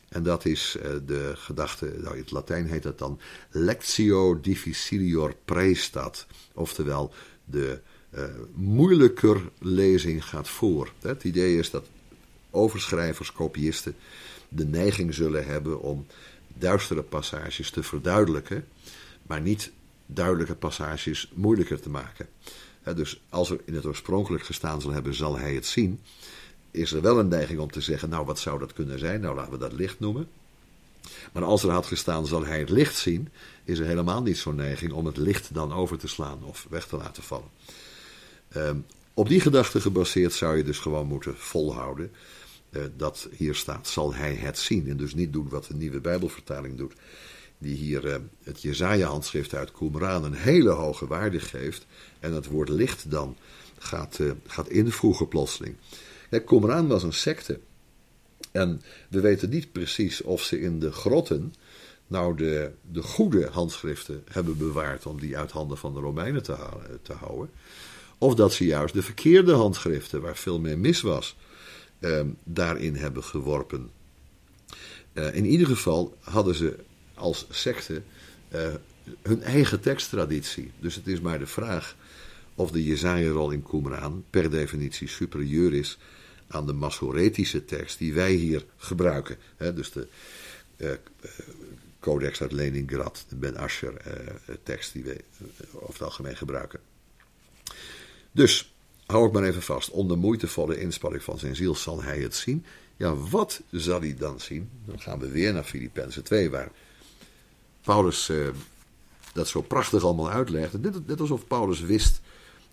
[0.10, 3.20] En dat is eh, de gedachte, nou in het Latijn heet dat dan
[3.50, 6.26] lectio difficilior prestat.
[6.54, 7.14] Oftewel,
[7.46, 7.80] de
[8.18, 10.91] uh, moeilijker lezing gaat voor.
[11.01, 11.86] Het idee is dat
[12.51, 13.95] overschrijvers, kopiisten
[14.49, 16.05] de neiging zullen hebben om
[16.47, 18.68] duistere passages te verduidelijken,
[19.24, 19.72] maar niet
[20.05, 22.28] duidelijke passages moeilijker te maken.
[22.95, 25.99] dus als er in het oorspronkelijk gestaan zal hebben, zal hij het zien.
[26.72, 29.22] Is er wel een neiging om te zeggen, nou wat zou dat kunnen zijn?
[29.22, 30.28] Nou laten we dat licht noemen.
[31.34, 33.30] Maar als er had gestaan, zal hij het licht zien,
[33.63, 36.88] is er helemaal niet zo'n neiging om het licht dan over te slaan of weg
[36.88, 37.49] te laten vallen.
[38.58, 42.12] Um, op die gedachte gebaseerd zou je dus gewoon moeten volhouden
[42.70, 44.89] uh, dat hier staat, zal hij het zien.
[44.89, 46.93] En dus niet doen wat de nieuwe Bijbelvertaling doet,
[47.58, 51.86] die hier uh, het Jezaja-handschrift uit Qumran een hele hoge waarde geeft
[52.20, 53.36] en het woord licht dan
[53.78, 55.76] gaat, uh, gaat invoegen plotseling.
[56.30, 57.60] Ja, Qumran was een secte.
[58.51, 61.53] En we weten niet precies of ze in de grotten
[62.08, 66.55] nou de, de goede handschriften hebben bewaard om die uit handen van de Romeinen te,
[67.01, 67.49] te houden.
[68.18, 71.36] Of dat ze juist de verkeerde handschriften, waar veel meer mis was,
[71.99, 73.89] eh, daarin hebben geworpen.
[75.13, 76.76] Uh, in ieder geval hadden ze
[77.13, 78.01] als secte
[78.53, 78.68] uh,
[79.22, 80.72] hun eigen teksttraditie.
[80.80, 81.95] Dus het is maar de vraag
[82.55, 85.97] of de Jezaja-rol in Qumran per definitie superieur is
[86.47, 89.38] aan de Masoretische tekst die wij hier gebruiken.
[89.57, 90.07] Dus de
[91.99, 94.02] Codex uit Leningrad, de Ben Asher
[94.64, 95.22] tekst die wij
[95.73, 96.80] over het algemeen gebruiken.
[98.38, 98.73] Dus,
[99.05, 99.89] hou ik maar even vast.
[99.89, 102.65] Onder moeitevolle inspanning van zijn ziel zal hij het zien.
[102.97, 104.69] Ja, wat zal hij dan zien?
[104.85, 106.72] Dan gaan we weer naar Filippenzen 2, waar
[107.81, 108.47] Paulus eh,
[109.34, 110.81] dat zo prachtig allemaal uitlegt.
[110.81, 112.22] Net, alsof Paulus wist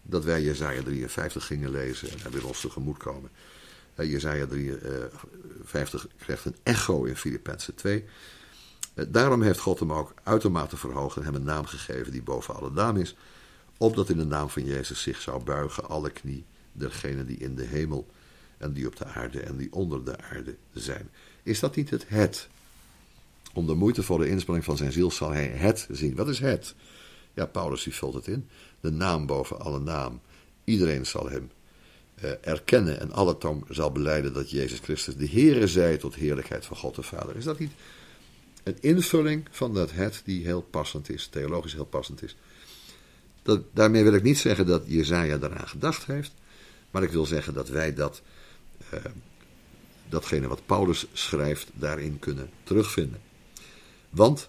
[0.02, 3.30] dat wij Jezaja 53 gingen lezen en hij ons tegemoet komen.
[3.96, 8.04] Uh, Jezaja 53 krijgt een echo in Filippenzen 2.
[8.94, 12.54] Uh, daarom heeft God hem ook uitermate verhoogd en hem een naam gegeven die boven
[12.54, 13.16] alle naam is
[13.78, 17.64] opdat in de naam van Jezus zich zou buigen alle knie dergenen die in de
[17.64, 18.06] hemel
[18.58, 21.10] en die op de aarde en die onder de aarde zijn.
[21.42, 22.48] Is dat niet het het?
[23.52, 26.14] Om de moeitevolle inspanning van zijn ziel zal hij het zien.
[26.14, 26.74] Wat is het?
[27.34, 28.48] Ja, Paulus die vult het in.
[28.80, 30.20] De naam boven alle naam.
[30.64, 31.50] Iedereen zal hem
[32.14, 36.66] eh, erkennen en alle tong zal beleiden dat Jezus Christus de Heere zij tot heerlijkheid
[36.66, 37.36] van God de Vader.
[37.36, 37.72] Is dat niet
[38.62, 42.36] een invulling van dat het die heel passend is, theologisch heel passend is?
[43.44, 46.32] Dat, daarmee wil ik niet zeggen dat Jezaja daaraan gedacht heeft,
[46.90, 48.22] maar ik wil zeggen dat wij dat,
[48.94, 49.00] uh,
[50.08, 53.20] datgene wat Paulus schrijft daarin kunnen terugvinden.
[54.10, 54.48] Want,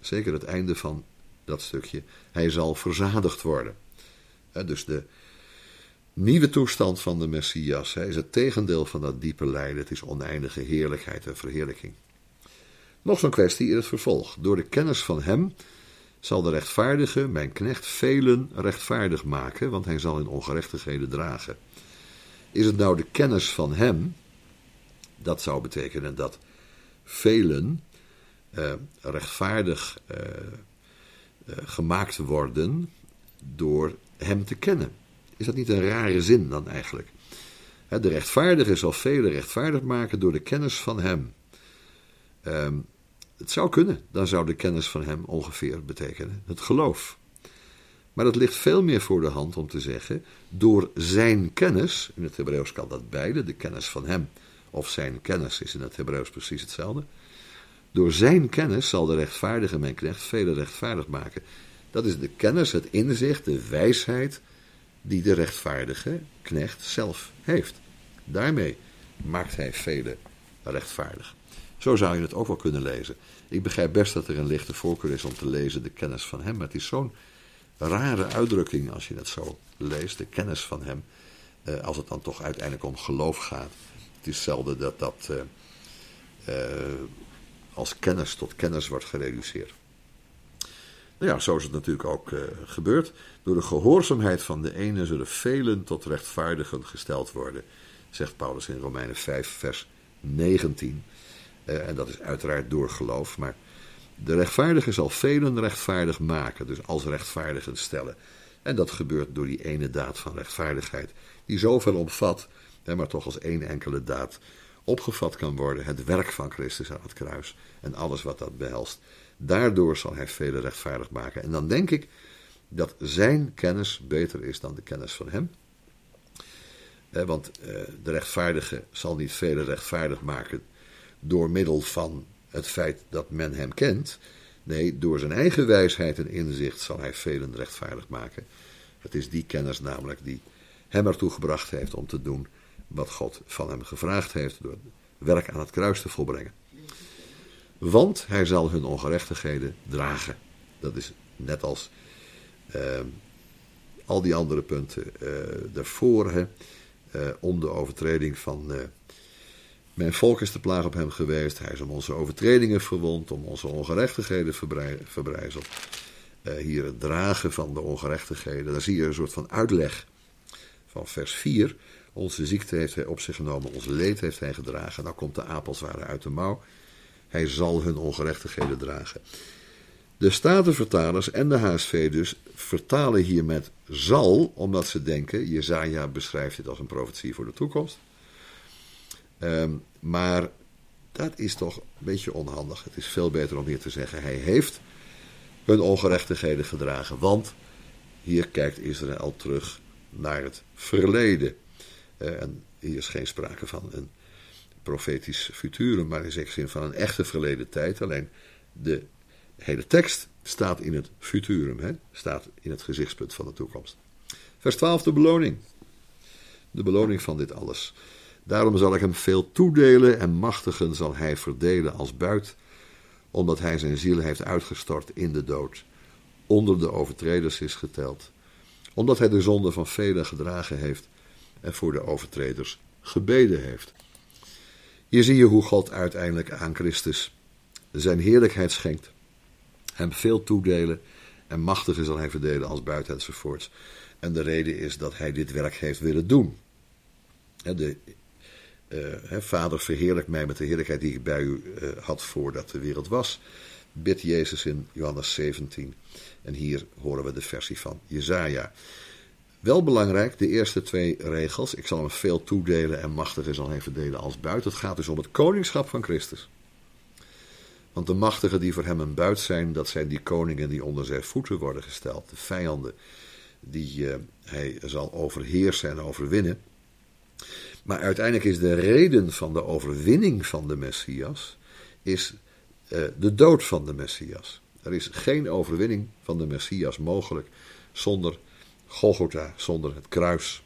[0.00, 1.04] zeker het einde van
[1.44, 2.02] dat stukje,
[2.32, 3.76] hij zal verzadigd worden.
[4.52, 5.02] dus de
[6.12, 9.76] nieuwe toestand van de Messias hij is het tegendeel van dat diepe lijden.
[9.76, 11.92] Het is oneindige heerlijkheid en verheerlijking.
[13.02, 14.36] Nog zo'n kwestie in het vervolg.
[14.40, 15.52] Door de kennis van hem
[16.26, 21.56] zal de rechtvaardige, mijn knecht, velen rechtvaardig maken, want hij zal in ongerechtigheden dragen.
[22.52, 24.14] Is het nou de kennis van hem?
[25.16, 26.38] Dat zou betekenen dat
[27.04, 27.80] velen
[28.50, 32.90] eh, rechtvaardig eh, eh, gemaakt worden
[33.44, 34.92] door hem te kennen.
[35.36, 37.08] Is dat niet een rare zin dan eigenlijk?
[37.88, 41.32] De rechtvaardige zal velen rechtvaardig maken door de kennis van hem.
[42.42, 42.74] Ehm,
[43.36, 47.18] het zou kunnen, dan zou de kennis van hem ongeveer betekenen het geloof.
[48.12, 52.22] Maar het ligt veel meer voor de hand om te zeggen, door zijn kennis, in
[52.22, 54.28] het Hebreeuws kan dat beide, de kennis van hem
[54.70, 57.04] of zijn kennis is in het Hebreeuws precies hetzelfde.
[57.92, 61.42] Door zijn kennis zal de rechtvaardige mijn knecht vele rechtvaardig maken.
[61.90, 64.40] Dat is de kennis, het inzicht, de wijsheid
[65.02, 67.80] die de rechtvaardige knecht zelf heeft.
[68.24, 68.76] Daarmee
[69.16, 70.16] maakt hij vele
[70.62, 71.34] rechtvaardig.
[71.86, 73.16] Zo zou je het ook wel kunnen lezen.
[73.48, 76.42] Ik begrijp best dat er een lichte voorkeur is om te lezen de kennis van
[76.42, 77.12] hem, maar het is zo'n
[77.78, 81.04] rare uitdrukking als je het zo leest, de kennis van hem,
[81.62, 83.70] eh, als het dan toch uiteindelijk om geloof gaat.
[84.18, 86.94] Het is zelden dat dat eh, eh,
[87.74, 89.72] als kennis tot kennis wordt gereduceerd.
[91.18, 92.30] Nou ja, zo is het natuurlijk ook
[92.64, 93.12] gebeurd.
[93.42, 97.62] Door de gehoorzaamheid van de ene zullen velen tot rechtvaardigen gesteld worden,
[98.10, 99.86] zegt Paulus in Romeinen 5, vers
[100.20, 101.02] 19.
[101.66, 103.56] Uh, en dat is uiteraard door geloof, maar
[104.14, 108.16] de rechtvaardige zal velen rechtvaardig maken, dus als rechtvaardigen stellen.
[108.62, 111.12] En dat gebeurt door die ene daad van rechtvaardigheid,
[111.44, 112.48] die zoveel omvat,
[112.96, 114.38] maar toch als één enkele daad
[114.84, 119.00] opgevat kan worden: het werk van Christus aan het kruis en alles wat dat behelst.
[119.36, 121.42] Daardoor zal hij velen rechtvaardig maken.
[121.42, 122.08] En dan denk ik
[122.68, 125.50] dat zijn kennis beter is dan de kennis van hem.
[127.10, 127.68] Want eh,
[128.02, 130.62] de rechtvaardige zal niet velen rechtvaardig maken
[131.20, 134.18] door middel van het feit dat men hem kent.
[134.62, 138.46] Nee, door zijn eigen wijsheid en inzicht zal hij velen rechtvaardig maken.
[138.98, 140.40] Het is die kennis namelijk die
[140.88, 142.46] hem ertoe gebracht heeft om te doen
[142.86, 144.76] wat God van hem gevraagd heeft door
[145.18, 146.52] werk aan het kruis te volbrengen.
[147.78, 150.36] Want hij zal hun ongerechtigheden dragen.
[150.80, 151.90] Dat is net als
[152.74, 153.00] uh,
[154.04, 155.28] al die andere punten uh,
[155.72, 156.30] daarvoor.
[156.30, 156.46] Hè,
[157.16, 158.72] uh, om de overtreding van
[159.96, 161.58] mijn volk is de plaag op hem geweest.
[161.58, 164.54] Hij is om onze overtredingen verwond, om onze ongerechtigheden
[165.04, 165.66] verbrijzeld.
[166.42, 168.72] hier het dragen van de ongerechtigheden.
[168.72, 170.06] Daar zie je een soort van uitleg
[170.86, 171.76] van vers 4.
[172.12, 175.04] Onze ziekte heeft hij op zich genomen, ons leed heeft hij gedragen.
[175.04, 176.62] Nou komt de apelsware uit de mouw.
[177.28, 179.20] Hij zal hun ongerechtigheden dragen.
[180.16, 186.56] De Statenvertalers en de HSV dus vertalen hier met zal, omdat ze denken, Jezaja beschrijft
[186.56, 187.98] dit als een profetie voor de toekomst.
[189.38, 190.50] Um, maar
[191.12, 192.84] dat is toch een beetje onhandig.
[192.84, 194.80] Het is veel beter om hier te zeggen, hij heeft
[195.64, 197.18] hun ongerechtigheden gedragen.
[197.18, 197.54] Want
[198.22, 199.80] hier kijkt Israël terug
[200.10, 201.56] naar het verleden.
[202.18, 204.10] Uh, en hier is geen sprake van een
[204.82, 208.02] profetisch futurum, maar in zekere zin van een echte verleden tijd.
[208.02, 208.28] Alleen
[208.72, 209.02] de
[209.56, 211.90] hele tekst staat in het futurum, hè?
[212.12, 213.96] staat in het gezichtspunt van de toekomst.
[214.58, 215.56] Vers 12, de beloning.
[216.70, 217.94] De beloning van dit alles.
[218.46, 222.56] Daarom zal ik hem veel toedelen en machtigen zal hij verdelen als buit,
[223.30, 225.84] omdat hij zijn ziel heeft uitgestort in de dood.
[226.46, 228.30] Onder de overtreders is geteld,
[228.94, 231.08] omdat hij de zonde van velen gedragen heeft
[231.60, 233.92] en voor de overtreders gebeden heeft.
[235.08, 237.34] Hier zie je hoe God uiteindelijk aan Christus
[237.90, 239.10] zijn heerlijkheid schenkt.
[239.94, 241.00] Hem veel toedelen
[241.46, 243.70] en machtiger zal hij verdelen als buiten enzovoorts.
[244.18, 246.56] En de reden is dat hij dit werk heeft willen doen.
[247.62, 247.96] De,
[248.88, 252.78] uh, Vader, verheerlijk mij met de heerlijkheid die ik bij u uh, had voordat de
[252.78, 253.40] wereld was.
[253.92, 255.94] Bid Jezus in Johannes 17.
[256.42, 258.72] En hier horen we de versie van Jezaja.
[259.60, 261.74] Wel belangrijk, de eerste twee regels.
[261.74, 264.64] Ik zal hem veel toedelen en machtiger zal hij verdelen als buit.
[264.64, 266.48] Het gaat dus om het koningschap van Christus.
[267.92, 271.04] Want de machtigen die voor hem een buit zijn, dat zijn die koningen die onder
[271.04, 272.30] zijn voeten worden gesteld.
[272.30, 272.92] De vijanden
[273.60, 274.14] die uh,
[274.44, 276.60] hij zal overheersen en overwinnen.
[277.86, 281.56] Maar uiteindelijk is de reden van de overwinning van de Messias
[282.02, 282.34] is,
[282.88, 284.60] uh, de dood van de Messias.
[284.82, 287.48] Er is geen overwinning van de Messias mogelijk
[287.92, 288.38] zonder
[288.86, 290.62] Golgotha, zonder het kruis.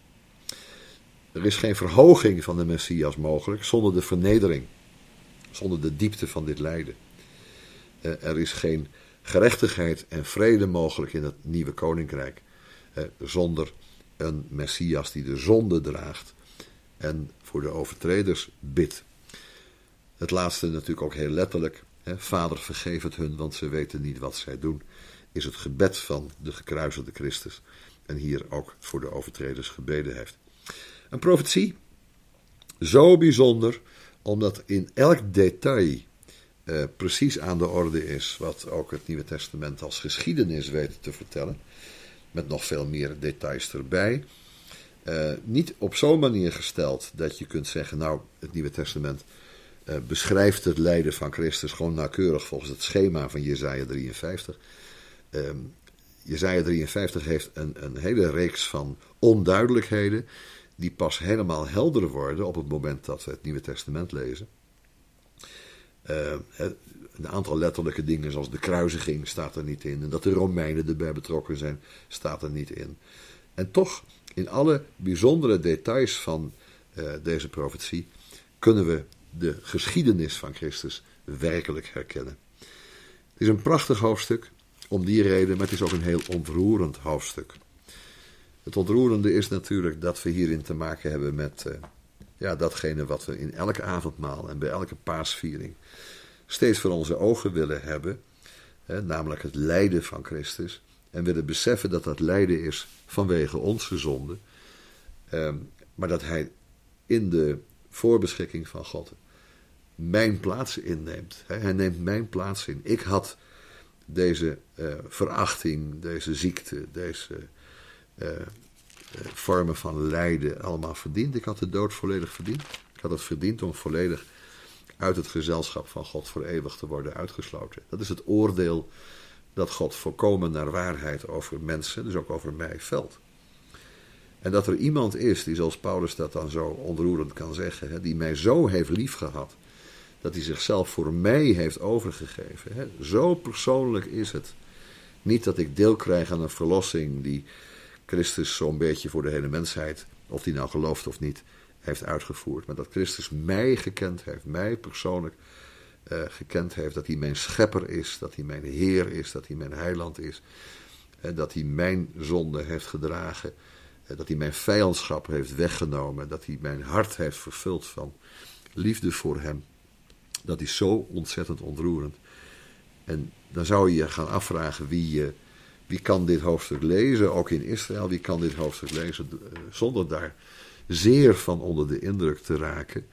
[1.33, 4.65] Er is geen verhoging van de Messias mogelijk zonder de vernedering,
[5.51, 6.95] zonder de diepte van dit lijden.
[8.01, 8.89] Eh, er is geen
[9.23, 12.43] gerechtigheid en vrede mogelijk in het nieuwe koninkrijk
[12.93, 13.73] eh, zonder
[14.17, 16.35] een Messias die de zonde draagt
[17.01, 19.05] en voor de overtreders bidt.
[20.17, 21.83] Het laatste natuurlijk ook heel letterlijk.
[22.05, 24.83] Vader, vergeef het hun, want ze weten niet wat zij doen.
[25.33, 27.63] Is het gebed van de gekruisigde Christus
[28.07, 30.39] en hier ook voor de overtreders gebeden heeft.
[31.11, 31.75] Een profetie,
[32.81, 33.81] zo bijzonder,
[34.23, 35.99] omdat in elk detail
[36.65, 41.13] eh, precies aan de orde is wat ook het Nieuwe Testament als geschiedenis weet te
[41.13, 41.59] vertellen,
[42.31, 44.25] met nog veel meer details erbij.
[45.11, 49.25] Uh, niet op zo'n manier gesteld dat je kunt zeggen, nou, het Nieuwe Testament
[49.85, 54.59] uh, beschrijft het lijden van Christus gewoon nauwkeurig volgens het schema van Jesaja 53.
[55.31, 55.75] Um,
[56.23, 60.27] Jezaja 53 heeft een, een hele reeks van onduidelijkheden
[60.75, 64.49] die pas helemaal helder worden op het moment dat we het Nieuwe Testament lezen.
[66.11, 66.33] Uh,
[67.17, 70.89] een aantal letterlijke dingen zoals de kruisiging staat er niet in en dat de Romeinen
[70.89, 72.99] erbij betrokken zijn staat er niet in.
[73.55, 74.05] En toch,
[74.35, 76.53] in alle bijzondere details van
[76.95, 78.09] uh, deze profetie
[78.59, 79.03] kunnen we
[79.39, 82.39] de geschiedenis van Christus werkelijk herkennen.
[83.33, 84.51] Het is een prachtig hoofdstuk
[84.89, 87.53] om die reden, maar het is ook een heel ontroerend hoofdstuk.
[88.63, 91.75] Het ontroerende is natuurlijk dat we hierin te maken hebben met uh,
[92.37, 95.75] ja, datgene wat we in elke avondmaal en bij elke paasviering
[96.47, 98.23] steeds voor onze ogen willen hebben,
[98.85, 100.83] hè, namelijk het lijden van Christus.
[101.11, 104.39] En willen beseffen dat dat lijden is vanwege onze zonde,
[105.29, 105.55] eh,
[105.95, 106.51] maar dat Hij
[107.07, 107.59] in de
[107.89, 109.13] voorbeschikking van God
[109.95, 111.45] mijn plaats inneemt.
[111.47, 112.81] Hij neemt mijn plaats in.
[112.83, 113.37] Ik had
[114.05, 117.37] deze uh, verachting, deze ziekte, deze
[118.15, 118.37] uh, uh,
[119.35, 121.35] vormen van lijden allemaal verdiend.
[121.35, 122.63] Ik had de dood volledig verdiend.
[122.95, 124.25] Ik had het verdiend om volledig
[124.97, 127.83] uit het gezelschap van God voor eeuwig te worden uitgesloten.
[127.89, 128.89] Dat is het oordeel
[129.55, 133.19] dat God volkomen naar waarheid over mensen, dus ook over mij, velt.
[134.41, 138.15] En dat er iemand is die, zoals Paulus dat dan zo ontroerend kan zeggen, die
[138.15, 139.57] mij zo heeft liefgehad,
[140.21, 142.93] dat hij zichzelf voor mij heeft overgegeven.
[143.01, 144.55] Zo persoonlijk is het.
[145.23, 147.45] Niet dat ik deel krijg aan een verlossing die
[148.07, 151.43] Christus zo'n beetje voor de hele mensheid, of die nou gelooft of niet,
[151.81, 152.67] heeft uitgevoerd.
[152.67, 155.35] Maar dat Christus mij gekend heeft, mij persoonlijk
[156.13, 156.95] uh, gekend heeft.
[156.95, 160.43] Dat hij mijn schepper is, dat hij mijn Heer is, dat hij mijn heiland is.
[161.21, 163.53] En dat hij mijn zonde heeft gedragen.
[164.17, 166.29] Dat hij mijn vijandschap heeft weggenomen.
[166.29, 168.13] Dat hij mijn hart heeft vervuld van
[168.73, 169.65] liefde voor hem.
[170.43, 172.17] Dat is zo ontzettend ontroerend.
[173.05, 175.29] En dan zou je je gaan afvragen wie, uh,
[175.87, 180.09] wie kan dit hoofdstuk lezen, ook in Israël, wie kan dit hoofdstuk lezen uh, zonder
[180.09, 180.35] daar
[180.87, 183.07] zeer van onder de indruk te raken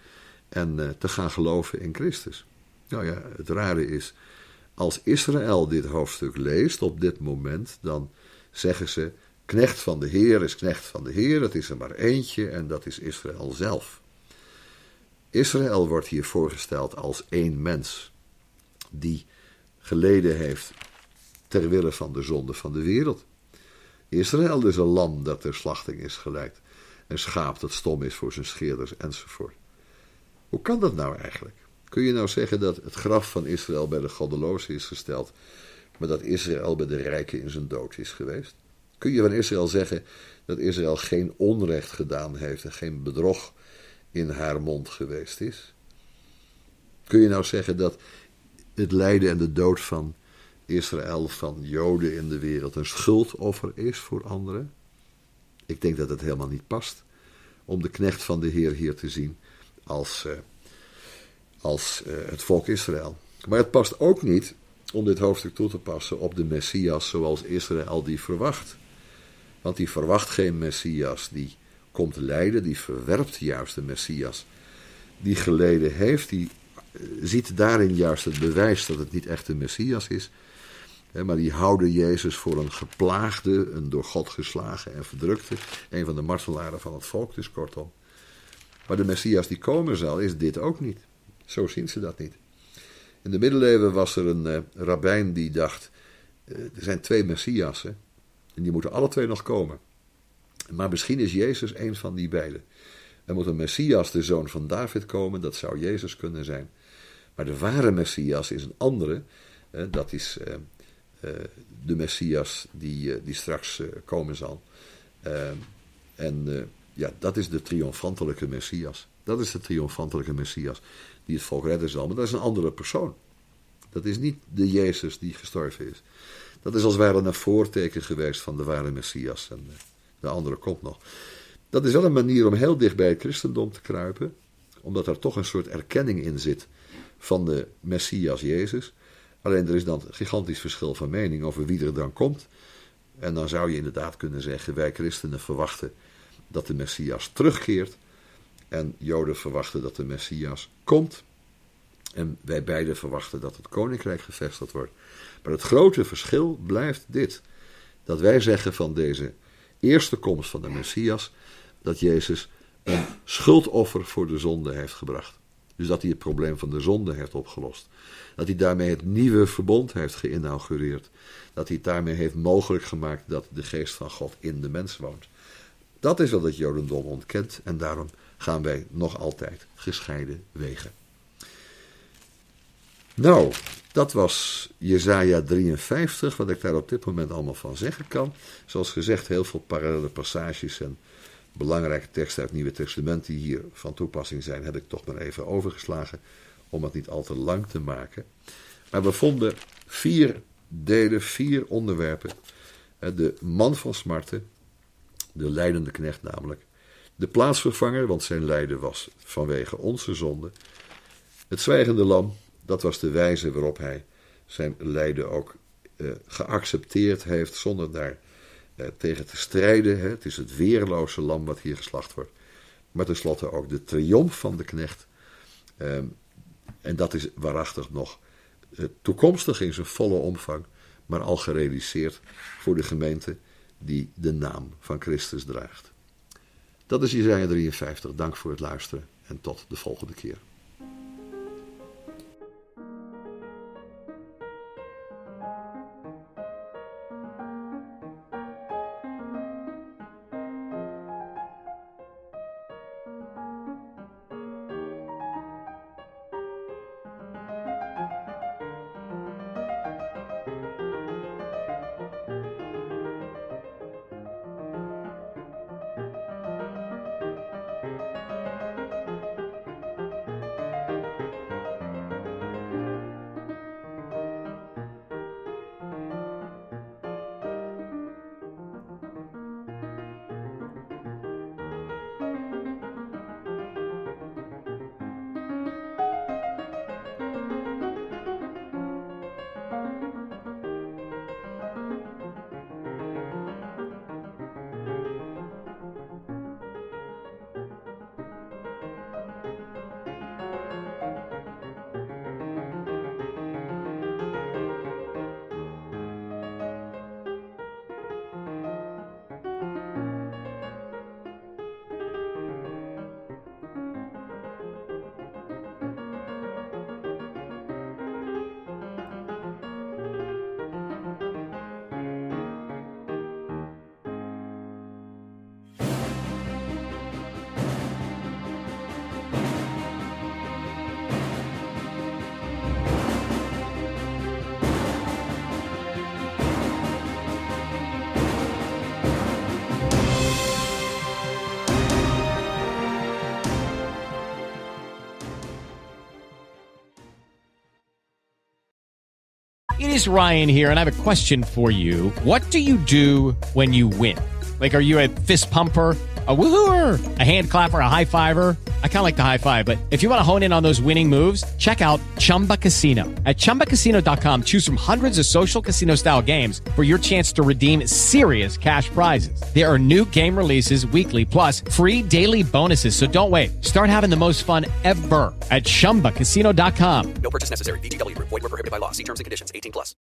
[0.49, 2.45] en te gaan geloven in Christus.
[2.87, 4.13] Nou ja, het rare is,
[4.73, 8.11] als Israël dit hoofdstuk leest op dit moment, dan
[8.51, 9.11] zeggen ze,
[9.45, 12.67] knecht van de Heer is knecht van de Heer, het is er maar eentje en
[12.67, 14.01] dat is Israël zelf.
[15.29, 18.11] Israël wordt hier voorgesteld als één mens
[18.89, 19.25] die
[19.79, 20.71] geleden heeft
[21.47, 23.25] ter wille van de zonde van de wereld.
[24.09, 26.61] Israël is een lam dat ter slachting is geleid,
[27.07, 29.55] een schaap dat stom is voor zijn scheerders enzovoort.
[30.49, 31.55] Hoe kan dat nou eigenlijk?
[31.89, 35.31] Kun je nou zeggen dat het graf van Israël bij de goddelozen is gesteld,
[35.97, 38.55] maar dat Israël bij de rijken in zijn dood is geweest?
[38.97, 40.03] Kun je van Israël zeggen
[40.45, 43.53] dat Israël geen onrecht gedaan heeft en geen bedrog
[44.11, 45.73] in haar mond geweest is?
[47.07, 47.97] Kun je nou zeggen dat
[48.73, 50.15] het lijden en de dood van
[50.65, 54.73] Israël, van Joden in de wereld, een schuldoffer is voor anderen?
[55.65, 57.03] Ik denk dat het helemaal niet past
[57.65, 59.37] om de knecht van de Heer hier te zien
[59.83, 60.33] als, uh,
[61.61, 63.17] als uh, het volk Israël.
[63.47, 64.55] Maar het past ook niet
[64.93, 68.77] om dit hoofdstuk toe te passen op de Messias zoals Israël die verwacht.
[69.61, 71.55] Want die verwacht geen Messias die
[71.91, 74.45] komt lijden, die verwerpt juist de Messias
[75.17, 76.49] die geleden heeft, die
[76.91, 80.29] eh, ziet daarin juist het bewijs dat het niet echt de Messias is,
[81.25, 85.55] maar die houden Jezus voor een geplaagde, een door God geslagen en verdrukte,
[85.89, 87.91] een van de martelaren van het volk dus kortom.
[88.87, 91.06] Maar de Messias die komen zal, is dit ook niet.
[91.47, 92.33] Zo zien ze dat niet.
[93.21, 95.91] In de middeleeuwen was er een uh, rabbijn die dacht,
[96.45, 97.97] uh, er zijn twee Messiassen
[98.53, 99.79] en die moeten alle twee nog komen.
[100.71, 102.63] Maar misschien is Jezus een van die beiden.
[103.25, 106.69] Er moet een Messias, de zoon van David, komen, dat zou Jezus kunnen zijn.
[107.35, 109.21] Maar de ware Messias is een andere,
[109.71, 110.37] uh, dat is
[111.85, 114.61] de Messias die, die straks komen zal.
[116.15, 119.07] en ja, dat is de triomfantelijke Messias.
[119.23, 120.81] Dat is de triomfantelijke Messias
[121.27, 122.07] die het volk redden zal.
[122.07, 123.15] Maar dat is een andere persoon.
[123.89, 126.01] Dat is niet de Jezus die gestorven is.
[126.61, 129.47] Dat is als het ware een voorteken geweest van de ware Messias.
[129.51, 129.67] En
[130.19, 130.99] de andere komt nog.
[131.69, 134.35] Dat is wel een manier om heel dicht bij het christendom te kruipen.
[134.81, 136.67] Omdat er toch een soort erkenning in zit
[137.17, 138.93] van de Messias Jezus.
[139.41, 142.47] Alleen er is dan een gigantisch verschil van mening over wie er dan komt.
[143.19, 145.93] En dan zou je inderdaad kunnen zeggen: wij christenen verwachten
[146.47, 147.97] dat de Messias terugkeert.
[148.67, 151.23] En Joden verwachten dat de Messias komt.
[152.13, 154.91] En wij beiden verwachten dat het koninkrijk gevestigd wordt.
[155.43, 157.41] Maar het grote verschil blijft dit:
[158.03, 159.33] dat wij zeggen van deze
[159.79, 161.31] eerste komst van de Messias,
[161.81, 162.49] dat Jezus
[162.83, 165.37] een schuldoffer voor de zonde heeft gebracht.
[165.75, 167.87] Dus dat hij het probleem van de zonde heeft opgelost.
[168.35, 171.09] Dat hij daarmee het nieuwe verbond heeft geïnaugureerd.
[171.53, 174.97] Dat hij het daarmee heeft mogelijk gemaakt dat de geest van God in de mens
[174.97, 175.27] woont.
[175.99, 180.91] Dat is wat het Jodendom ontkent en daarom gaan wij nog altijd gescheiden wegen.
[183.13, 183.53] Nou,
[183.91, 188.33] dat was Jezaja 53, wat ik daar op dit moment allemaal van zeggen kan.
[188.65, 190.97] Zoals gezegd, heel veel parallele passages en
[191.51, 195.17] belangrijke teksten uit het Nieuwe Testament die hier van toepassing zijn, heb ik toch maar
[195.17, 196.19] even overgeslagen.
[196.69, 198.25] om het niet al te lang te maken.
[198.91, 199.53] Maar we vonden
[199.85, 202.29] vier delen, vier onderwerpen.
[202.99, 204.47] De man van smarten,
[205.31, 206.61] de leidende knecht namelijk.
[207.19, 210.51] De plaatsvervanger, want zijn lijden was vanwege onze zonde.
[211.47, 212.33] Het zwijgende lam,
[212.65, 214.05] dat was de wijze waarop hij
[214.45, 215.55] zijn lijden ook
[215.95, 218.17] eh, geaccepteerd heeft zonder daar
[218.75, 219.99] eh, tegen te strijden.
[219.99, 220.09] Hè.
[220.09, 222.31] Het is het weerloze lam wat hier geslacht wordt.
[222.91, 225.07] Maar tenslotte ook de triomf van de knecht.
[225.77, 226.05] Ehm,
[226.81, 228.19] en dat is waarachtig nog
[228.75, 230.65] eh, toekomstig in zijn volle omvang,
[231.05, 232.19] maar al gerealiseerd
[232.59, 233.37] voor de gemeente
[233.77, 235.91] die de naam van Christus draagt.
[236.87, 238.15] Dat is Isaiah 53.
[238.15, 240.37] Dank voor het luisteren en tot de volgende keer.
[350.07, 352.09] Ryan here, and I have a question for you.
[352.23, 354.17] What do you do when you win?
[354.59, 355.97] Like, are you a fist pumper?
[356.29, 358.57] A woohooer, a hand clapper, a high fiver.
[358.83, 360.61] I kind of like the high five, but if you want to hone in on
[360.61, 363.05] those winning moves, check out Chumba Casino.
[363.25, 367.87] At ChumbaCasino.com, choose from hundreds of social casino style games for your chance to redeem
[367.87, 369.41] serious cash prizes.
[369.53, 372.93] There are new game releases weekly, plus free daily bonuses.
[372.93, 373.63] So don't wait.
[373.63, 377.13] Start having the most fun ever at ChumbaCasino.com.
[377.23, 377.79] No purchase necessary.
[377.79, 378.27] Group.
[378.27, 378.91] Void were prohibited by law.
[378.91, 379.53] See terms and conditions.
[379.55, 379.95] 18 plus.